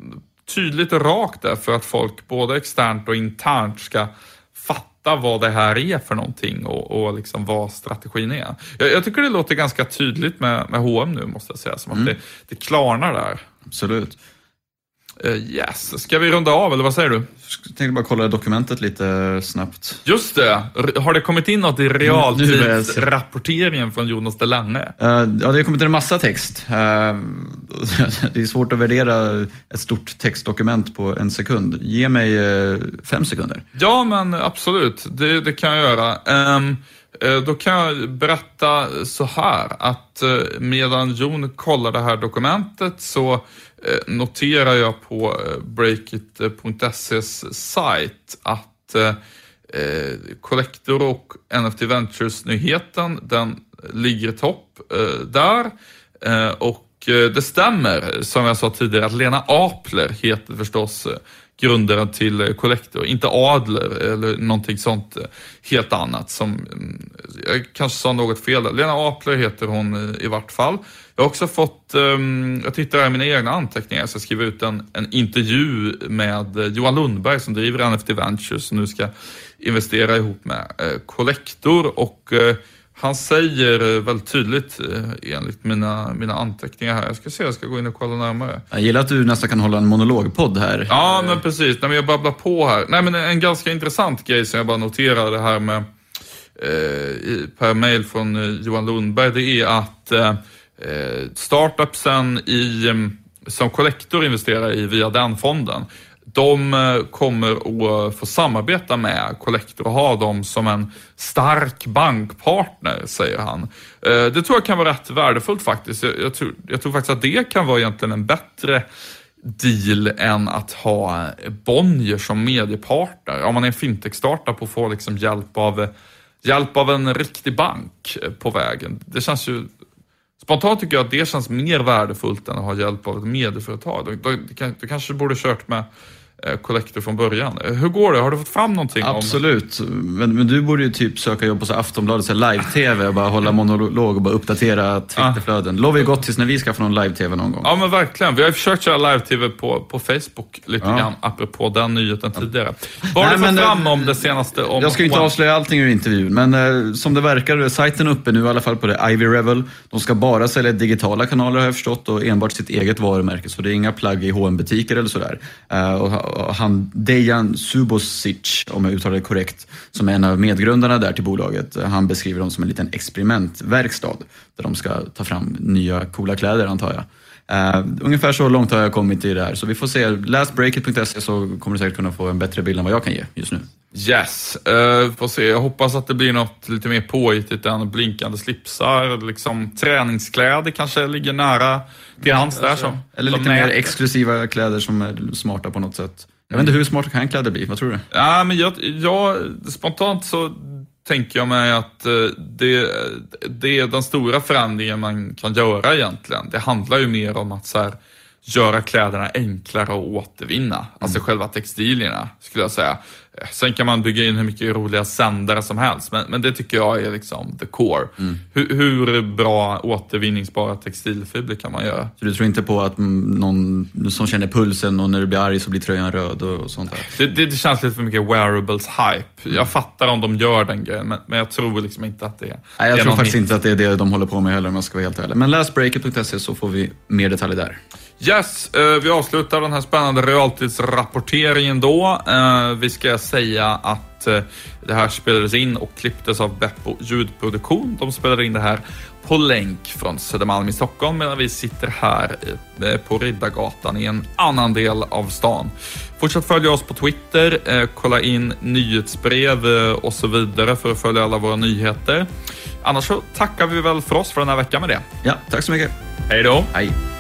tydligt 0.56 0.94
och 0.94 1.02
rakt 1.02 1.42
där 1.42 1.56
för 1.56 1.76
att 1.76 1.86
folk 1.86 2.28
både 2.28 2.58
externt 2.58 3.10
och 3.10 3.16
internt 3.16 3.80
ska 3.80 4.08
fatta 4.54 5.16
vad 5.16 5.42
det 5.42 5.50
här 5.50 5.78
är 5.78 6.00
för 6.00 6.16
någonting 6.16 6.66
och, 6.66 6.92
och 6.92 7.14
liksom 7.14 7.46
vad 7.46 7.72
strategin 7.72 8.32
är. 8.32 8.56
Jag, 8.80 8.92
jag, 8.92 9.04
tycker 9.04 9.22
det 9.22 9.30
låter 9.30 9.56
ganska 9.56 9.86
tydligt 9.86 10.40
med, 10.40 10.70
med 10.70 10.80
H&M 10.80 11.14
nu 11.14 11.26
måste 11.26 11.52
jag 11.52 11.60
säga, 11.60 11.78
som 11.78 11.92
att 11.92 11.98
mm. 11.98 12.14
det, 12.14 12.20
det 12.50 12.56
klarnar 12.56 13.14
där. 13.14 13.40
Absolut. 13.66 14.18
Uh, 15.26 15.36
yes, 15.36 16.02
ska 16.02 16.20
vi 16.20 16.32
runda 16.32 16.52
av 16.52 16.74
eller 16.74 16.84
vad 16.84 16.94
säger 16.94 17.10
du? 17.10 17.16
Jag 17.16 17.26
tänkte 17.78 17.92
bara 17.92 18.06
kolla 18.06 18.28
dokumentet 18.28 18.82
lite 18.82 19.40
snabbt. 19.44 20.02
Just 20.04 20.36
det, 20.36 20.64
har 20.96 21.14
det 21.14 21.22
kommit 21.22 21.48
in 21.48 21.60
något 21.60 21.80
i 21.80 21.90
realtidsrapporteringen 21.90 23.92
från 23.92 24.08
Jonas 24.08 24.38
Delange? 24.38 24.80
Uh, 24.80 24.88
ja, 25.02 25.26
det 25.26 25.46
har 25.46 25.64
kommit 25.64 25.82
in 25.82 25.86
en 25.86 25.92
massa 25.92 26.20
text. 26.20 26.66
Uh, 26.70 26.76
det 28.34 28.42
är 28.42 28.46
svårt 28.46 28.74
att 28.74 28.80
värdera 28.80 29.46
ett 29.74 29.80
stort 29.80 30.18
textdokument 30.18 30.96
på 30.96 31.18
en 31.18 31.32
sekund. 31.32 31.80
Ge 31.82 32.10
mig 32.10 32.40
uh, 32.40 32.80
fem 33.04 33.26
sekunder. 33.26 33.64
Ja, 33.80 34.04
men 34.04 34.34
absolut, 34.34 35.06
det, 35.10 35.42
det 35.42 35.54
kan 35.54 35.78
jag 35.78 35.90
göra. 35.90 36.18
Um, 36.56 36.78
då 37.46 37.54
kan 37.54 37.74
jag 37.74 38.10
berätta 38.10 38.88
så 39.06 39.26
här 39.26 39.68
att 39.80 40.24
medan 40.60 41.14
Jon 41.14 41.50
kollar 41.50 41.92
det 41.92 42.00
här 42.00 42.18
dokumentet 42.18 42.94
så 42.98 43.34
Eh, 43.34 43.40
Eh, 43.84 43.98
noterar 44.08 44.74
jag 44.76 45.02
på 45.02 45.42
eh, 45.46 45.64
breakit.ses 45.64 47.56
sajt 47.56 48.38
att 48.44 48.96
eh, 48.96 49.14
Collector 50.42 51.02
och 51.02 51.34
NFT 51.54 51.82
Ventures-nyheten, 51.82 53.20
den 53.24 53.60
ligger 53.94 54.30
i 54.30 54.32
topp 54.32 54.64
där. 55.26 55.72
Och 56.58 56.86
det 57.06 57.42
stämmer, 57.42 58.22
som 58.22 58.46
jag 58.46 58.58
sa 58.58 58.70
tidigare, 58.70 59.06
att 59.06 59.14
Lena 59.14 59.44
Apler 59.48 60.10
heter 60.10 60.54
förstås 60.54 61.08
grundaren 61.60 62.12
till 62.12 62.54
Collector. 62.58 63.06
Inte 63.06 63.28
Adler 63.28 63.90
eller 63.90 64.38
någonting 64.38 64.78
sånt 64.78 65.18
helt 65.62 65.94
annat 65.94 66.30
som, 66.30 66.54
mm, 66.54 67.10
jag 67.48 67.66
kanske 67.74 67.98
sa 67.98 68.14
något 68.14 68.46
fel 68.46 68.76
Lena 68.76 69.08
Apler 69.08 69.36
heter 69.36 69.66
hon 69.66 70.16
i 70.20 70.28
vart 70.28 70.52
fall. 70.52 70.78
Jag 71.18 71.24
har 71.24 71.30
också 71.30 71.48
fått, 71.48 71.94
um, 71.96 72.62
jag 72.64 72.74
tittar 72.74 73.00
här 73.00 73.08
i 73.08 73.10
mina 73.10 73.26
egna 73.26 73.52
anteckningar, 73.52 74.06
så 74.06 74.16
jag 74.16 74.22
skriver 74.22 74.46
ut 74.46 74.62
en, 74.62 74.88
en 74.94 75.14
intervju 75.14 75.94
med 76.10 76.72
Johan 76.76 76.96
Lundberg 76.96 77.40
som 77.40 77.54
driver 77.54 77.90
NFT 77.90 78.10
Ventures 78.10 78.64
som 78.64 78.78
nu 78.78 78.88
ska 78.88 79.08
investera 79.60 80.18
ihop 80.18 80.46
med 80.46 80.72
uh, 80.82 81.00
Collector 81.06 82.00
och 82.00 82.30
uh, 82.32 82.56
han 82.94 83.16
säger 83.16 84.00
väldigt 84.00 84.28
tydligt 84.28 84.80
enligt 85.24 85.64
mina, 85.64 86.14
mina 86.14 86.34
anteckningar 86.34 86.94
här. 86.94 87.06
Jag 87.08 87.16
ska 87.16 87.30
se, 87.30 87.44
jag 87.44 87.54
ska 87.54 87.68
gå 87.68 87.80
in 87.80 87.88
och 87.88 87.94
kolla 87.94 88.16
närmare. 88.16 88.62
Jag 88.70 88.82
gillar 88.82 89.02
att 89.02 89.08
du 89.08 89.26
nästan 89.26 89.50
kan 89.50 89.60
hålla 89.60 89.78
en 89.78 89.88
monologpodd 89.88 90.58
här. 90.58 90.88
Ja, 90.90 91.24
men 91.28 91.42
precis. 91.42 91.78
Nej, 91.82 91.90
men 91.90 91.96
jag 91.96 92.06
babblar 92.06 92.32
på 92.32 92.68
här. 92.68 92.86
Nej, 92.90 93.02
men 93.02 93.16
en 93.16 93.40
ganska 93.40 93.72
intressant 93.72 94.24
grej 94.28 94.46
som 94.46 94.58
jag 94.58 94.68
bara 94.68 94.78
noterade 94.78 95.40
här 95.40 95.60
med 95.60 95.78
eh, 96.62 97.50
per 97.60 97.74
mail 97.74 98.06
från 98.06 98.60
Johan 98.64 98.86
Lundberg, 98.86 99.32
det 99.32 99.62
är 99.62 99.66
att 99.66 100.12
eh, 100.12 100.34
eh, 100.78 101.30
startupsen 101.36 102.40
i, 102.46 102.90
mm, 102.90 103.18
som 103.48 103.70
Collector 103.70 104.26
investerar 104.26 104.74
i 104.74 104.88
via 104.88 105.10
den 105.10 105.38
fonden, 105.38 105.86
de 106.34 106.74
eh, 106.74 107.04
kommer 107.12 107.52
att 108.08 108.16
få 108.16 108.26
samarbeta 108.26 108.98
med 108.98 109.36
Collector 109.40 109.88
och 109.88 109.94
ha 109.94 110.16
dem 110.16 110.44
som 110.44 110.68
en 110.68 110.92
stark 111.16 111.86
bankpartner, 111.86 113.02
säger 113.06 113.38
han. 113.38 113.62
Eh, 114.02 114.26
det 114.26 114.42
tror 114.42 114.56
jag 114.56 114.66
kan 114.66 114.78
vara 114.78 114.90
rätt 114.90 115.10
värdefullt 115.10 115.62
faktiskt. 115.62 116.04
Jag, 116.04 116.20
jag, 116.20 116.34
tror, 116.34 116.56
jag 116.68 116.82
tror 116.82 116.92
faktiskt 116.92 117.10
att 117.10 117.22
det 117.22 117.52
kan 117.52 117.68
vara 117.68 117.80
egentligen 117.80 118.12
en 118.12 118.26
bättre 118.26 118.84
deal 119.44 120.08
än 120.18 120.48
att 120.48 120.72
ha 120.72 121.28
Bonnier 121.66 122.18
som 122.18 122.44
mediepartner. 122.44 123.44
Om 123.44 123.54
man 123.54 123.64
är 123.64 123.68
en 123.68 123.74
fintech-startup 123.74 124.62
och 124.62 124.70
får 124.70 124.90
liksom 124.90 125.18
hjälp 125.18 125.58
av 125.58 125.88
hjälp 126.42 126.78
av 126.78 126.92
en 126.92 127.14
riktig 127.14 127.56
bank 127.56 128.18
på 128.40 128.50
vägen. 128.50 129.00
Det 129.06 129.22
känns 129.22 129.48
ju 129.48 129.66
Spontant 130.48 130.80
tycker 130.80 130.98
jag 130.98 131.06
att 131.06 131.12
det 131.12 131.28
känns 131.28 131.50
mer 131.50 131.80
värdefullt 131.80 132.48
än 132.48 132.58
att 132.58 132.64
ha 132.64 132.76
hjälp 132.76 133.08
av 133.08 133.18
ett 133.18 133.24
medieföretag. 133.24 134.06
Du, 134.06 134.16
du, 134.16 134.76
du 134.80 134.88
kanske 134.88 135.14
borde 135.14 135.36
kört 135.36 135.68
med 135.68 135.84
Collector 136.62 137.02
från 137.02 137.16
början. 137.16 137.58
Eh, 137.66 137.74
hur 137.74 137.90
går 137.90 138.14
det? 138.14 138.20
Har 138.20 138.32
du 138.32 138.38
fått 138.38 138.48
fram 138.48 138.74
någonting? 138.74 139.04
Absolut. 139.06 139.80
Om... 139.80 139.86
Men, 140.18 140.36
men 140.36 140.48
du 140.48 140.62
borde 140.62 140.84
ju 140.84 140.92
typ 140.92 141.20
söka 141.20 141.46
jobb 141.46 141.60
på 141.60 141.66
så 141.66 141.74
Aftonbladet, 141.74 142.36
live-tv 142.36 143.08
och 143.08 143.14
bara 143.14 143.30
hålla 143.30 143.52
monolog 143.52 144.16
och 144.16 144.22
bara 144.22 144.34
uppdatera 144.34 145.02
Twitterflöden. 145.02 145.76
Ah. 145.76 145.82
Lovar 145.82 146.00
ju 146.00 146.06
gott 146.06 146.24
tills 146.24 146.38
när 146.38 146.46
vi 146.46 146.60
ska 146.60 146.74
få 146.74 146.84
någon 146.84 146.96
live-tv 146.96 147.36
någon 147.36 147.52
gång. 147.52 147.62
Ja 147.64 147.76
men 147.76 147.92
verkligen. 147.92 148.36
Vi 148.36 148.42
har 148.42 148.50
ju 148.50 148.54
försökt 148.54 148.84
köra 148.84 148.98
live-tv 148.98 149.50
på, 149.50 149.80
på 149.80 150.00
Facebook 150.00 150.62
lite 150.66 150.88
ja. 150.88 150.98
grann, 150.98 151.14
apropå 151.22 151.70
den 151.70 151.94
nyheten 151.94 152.32
tidigare. 152.32 152.74
Vad 153.16 153.26
har 153.26 153.38
du 153.38 153.44
fått 153.44 153.60
fram 153.60 153.88
om 153.88 154.06
det 154.06 154.16
senaste? 154.16 154.64
Om 154.64 154.82
jag 154.82 154.92
ska 154.92 155.04
inte 155.04 155.20
avslöja 155.20 155.56
allting 155.56 155.80
ur 155.80 155.88
intervjun, 155.88 156.34
men 156.34 156.54
eh, 156.54 156.94
som 156.94 157.14
det 157.14 157.22
verkar, 157.22 157.70
sajten 157.70 158.08
är 158.08 158.12
uppe 158.12 158.32
nu 158.32 158.46
i 158.46 158.48
alla 158.48 158.62
fall 158.62 158.76
på 158.76 158.88
det, 158.88 159.00
Ivy 159.10 159.26
Revel. 159.26 159.64
De 159.90 160.00
ska 160.00 160.16
bara 160.16 160.48
sälja 160.48 160.72
digitala 160.72 161.26
kanaler 161.26 161.60
har 161.60 161.66
jag 161.66 161.74
förstått 161.74 162.10
och 162.10 162.26
enbart 162.26 162.52
sitt 162.52 162.70
eget 162.70 163.00
varumärke, 163.00 163.50
så 163.50 163.62
det 163.62 163.72
är 163.72 163.74
inga 163.74 163.92
plagg 163.92 164.24
i 164.24 164.32
hm 164.32 164.58
butiker 164.58 164.96
eller 164.96 165.10
sådär. 165.10 165.40
Uh, 165.74 165.94
och, 165.94 166.27
han 166.54 166.92
Dejan 166.94 167.58
Subosic, 167.58 168.66
om 168.72 168.86
jag 168.86 168.94
uttalar 168.94 169.16
det 169.16 169.22
korrekt, 169.22 169.68
som 169.92 170.10
är 170.10 170.14
en 170.14 170.24
av 170.24 170.40
medgrundarna 170.40 170.98
där 170.98 171.14
till 171.14 171.24
bolaget, 171.24 171.78
han 171.86 172.08
beskriver 172.08 172.40
dem 172.40 172.52
som 172.52 172.64
en 172.64 172.68
liten 172.68 172.90
experimentverkstad 172.92 174.18
där 174.56 174.64
de 174.64 174.76
ska 174.76 175.02
ta 175.02 175.24
fram 175.24 175.58
nya 175.60 176.06
coola 176.06 176.36
kläder 176.36 176.66
antar 176.66 176.94
jag. 176.94 177.04
Uh, 177.52 177.86
ungefär 178.02 178.32
så 178.32 178.50
långt 178.50 178.72
har 178.72 178.80
jag 178.80 178.92
kommit 178.92 179.26
i 179.26 179.34
det 179.34 179.44
här, 179.44 179.56
så 179.56 179.66
vi 179.66 179.76
får 179.76 179.88
se. 179.88 180.10
Lastbreakit.se 180.10 181.22
så 181.22 181.58
kommer 181.60 181.76
du 181.76 181.80
säkert 181.80 181.96
kunna 181.96 182.12
få 182.12 182.28
en 182.28 182.40
bättre 182.40 182.62
bild 182.62 182.80
än 182.80 182.86
vad 182.86 182.94
jag 182.94 183.04
kan 183.04 183.14
ge 183.14 183.26
just 183.36 183.52
nu. 183.52 183.60
Yes, 183.96 184.58
uh, 184.70 185.12
får 185.12 185.28
se. 185.28 185.48
Jag 185.48 185.62
hoppas 185.62 185.96
att 185.96 186.08
det 186.08 186.14
blir 186.14 186.34
något 186.34 186.70
lite 186.70 186.88
mer 186.88 187.02
påhittigt 187.02 187.66
än 187.66 187.90
blinkande 187.90 188.38
slipsar. 188.38 189.28
Liksom, 189.28 189.76
träningskläder 189.76 190.72
kanske 190.72 191.08
ligger 191.08 191.34
nära 191.34 191.82
till 192.24 192.34
hands 192.34 192.60
där. 192.60 192.76
Så. 192.76 192.98
Eller 193.18 193.32
lite 193.32 193.50
mer 193.50 193.68
exklusiva 193.68 194.48
kläder 194.48 194.80
som 194.80 195.02
är 195.02 195.34
smarta 195.34 195.72
på 195.72 195.80
något 195.80 195.96
sätt. 195.96 196.28
Jag 196.50 196.58
vet 196.58 196.68
inte 196.68 196.78
hur 196.78 196.84
smart 196.84 197.12
kan 197.12 197.28
kläder 197.28 197.52
bli? 197.52 197.66
Vad 197.66 197.78
tror 197.78 197.90
du? 197.92 198.00
Ja, 198.12 198.44
men 198.44 198.58
jag, 198.58 198.74
jag, 198.80 199.38
spontant 199.70 200.26
så 200.26 200.54
tänker 201.08 201.40
jag 201.40 201.48
mig 201.48 201.72
att 201.72 202.06
eh, 202.06 202.12
det, 202.38 202.90
det 203.50 203.80
är 203.80 203.88
den 203.88 204.04
stora 204.04 204.42
förändringen 204.42 205.00
man 205.00 205.36
kan 205.36 205.54
göra 205.54 205.96
egentligen. 205.96 206.50
Det 206.50 206.60
handlar 206.60 206.98
ju 206.98 207.08
mer 207.08 207.38
om 207.38 207.52
att 207.52 207.66
så 207.66 207.80
här, 207.80 207.94
göra 208.42 208.82
kläderna 208.82 209.30
enklare 209.34 209.84
att 209.84 209.90
återvinna. 209.90 210.88
Alltså 211.00 211.18
mm. 211.18 211.26
själva 211.26 211.48
textilierna 211.48 212.30
skulle 212.40 212.64
jag 212.64 212.72
säga. 212.72 212.98
Sen 213.52 213.74
kan 213.74 213.86
man 213.86 214.02
bygga 214.02 214.24
in 214.24 214.36
hur 214.36 214.44
mycket 214.44 214.76
roliga 214.76 215.06
sändare 215.06 215.62
som 215.62 215.78
helst, 215.78 216.12
men, 216.12 216.26
men 216.30 216.42
det 216.42 216.52
tycker 216.52 216.78
jag 216.78 217.02
är 217.02 217.12
liksom 217.12 217.58
the 217.58 217.66
core. 217.66 218.08
Mm. 218.20 218.36
Hur, 218.54 218.70
hur, 218.70 219.22
bra 219.22 219.80
återvinningsbara 219.80 220.76
textilfibrer 220.76 221.56
kan 221.56 221.72
man 221.72 221.86
göra? 221.86 222.10
Så 222.20 222.26
du 222.26 222.34
tror 222.34 222.46
inte 222.46 222.64
på 222.64 222.82
att 222.82 222.98
någon 222.98 223.90
som 224.12 224.28
känner 224.28 224.48
pulsen 224.48 225.00
och 225.00 225.10
när 225.10 225.20
du 225.20 225.28
blir 225.28 225.40
arg 225.40 225.60
så 225.60 225.70
blir 225.70 225.82
tröjan 225.82 226.12
röd 226.12 226.42
och 226.42 226.72
sånt 226.72 226.92
där? 226.92 227.00
Det, 227.18 227.28
det, 227.28 227.46
det 227.46 227.56
känns 227.56 227.84
lite 227.84 227.96
för 227.96 228.04
mycket 228.04 228.22
wearables-hype. 228.22 229.24
Mm. 229.44 229.56
Jag 229.58 229.70
fattar 229.70 230.08
om 230.08 230.22
de 230.22 230.36
gör 230.36 230.66
den 230.66 230.84
grejen, 230.84 231.08
men, 231.08 231.20
men 231.26 231.40
jag 231.40 231.52
tror 231.52 231.82
liksom 231.82 232.06
inte 232.06 232.26
att 232.26 232.40
det 232.40 232.46
är 232.46 232.60
Nej, 232.80 232.90
jag 232.90 233.00
tror 233.00 233.16
faktiskt 233.16 233.36
hit. 233.36 233.42
inte 233.42 233.56
att 233.56 233.64
det 233.64 233.72
är 233.72 233.76
det 233.76 233.96
de 233.96 234.12
håller 234.12 234.26
på 234.26 234.40
med 234.42 234.54
heller 234.54 234.70
om 234.70 234.76
jag 234.76 234.84
ska 234.84 234.98
vara 234.98 235.04
helt 235.04 235.20
ärlig. 235.20 235.36
Men 235.36 235.52
läs 235.52 235.74
breaket.se 235.74 236.40
så 236.40 236.56
får 236.56 236.70
vi 236.70 236.92
mer 237.08 237.30
detaljer 237.30 237.58
där. 237.58 237.78
Yes, 238.20 238.74
eh, 238.74 239.02
vi 239.04 239.10
avslutar 239.10 239.62
den 239.62 239.74
här 239.74 239.82
spännande 239.82 240.22
realtidsrapporteringen 240.22 241.80
då. 241.80 242.22
Eh, 242.28 242.70
vi 242.70 242.90
ska 242.90 243.18
säga 243.18 243.68
att 243.68 244.28
eh, 244.28 244.40
det 244.88 244.94
här 244.94 245.08
spelades 245.08 245.54
in 245.54 245.78
och 245.78 245.92
klipptes 245.98 246.42
av 246.42 246.60
Beppo 246.60 246.96
ljudproduktion. 247.00 247.98
De 248.00 248.12
spelade 248.12 248.46
in 248.46 248.54
det 248.54 248.60
här 248.60 248.80
på 249.28 249.38
länk 249.38 249.80
från 249.86 250.20
Södermalm 250.20 250.70
i 250.70 250.74
Stockholm 250.74 251.18
medan 251.18 251.38
vi 251.38 251.50
sitter 251.50 251.88
här 251.88 252.36
på 253.08 253.18
Riddargatan 253.18 253.98
i 253.98 254.06
en 254.06 254.28
annan 254.36 254.74
del 254.74 255.04
av 255.04 255.24
stan. 255.24 255.72
Fortsätt 256.20 256.46
följa 256.46 256.72
oss 256.72 256.84
på 256.84 256.94
Twitter, 256.94 257.88
kolla 257.96 258.22
in 258.22 258.54
nyhetsbrev 258.60 259.66
och 259.96 260.14
så 260.14 260.28
vidare 260.28 260.76
för 260.76 260.92
att 260.92 261.02
följa 261.02 261.24
alla 261.24 261.38
våra 261.38 261.56
nyheter. 261.56 262.26
Annars 262.84 263.08
så 263.08 263.22
tackar 263.36 263.68
vi 263.68 263.82
väl 263.82 264.02
för 264.02 264.16
oss 264.16 264.32
för 264.32 264.42
den 264.42 264.50
här 264.50 264.56
veckan 264.56 264.82
med 264.82 264.90
det. 264.90 265.00
Ja, 265.24 265.34
tack 265.50 265.64
så 265.64 265.72
mycket. 265.72 265.92
Hej 266.30 266.44
då! 266.44 266.64
Hej. 266.74 267.17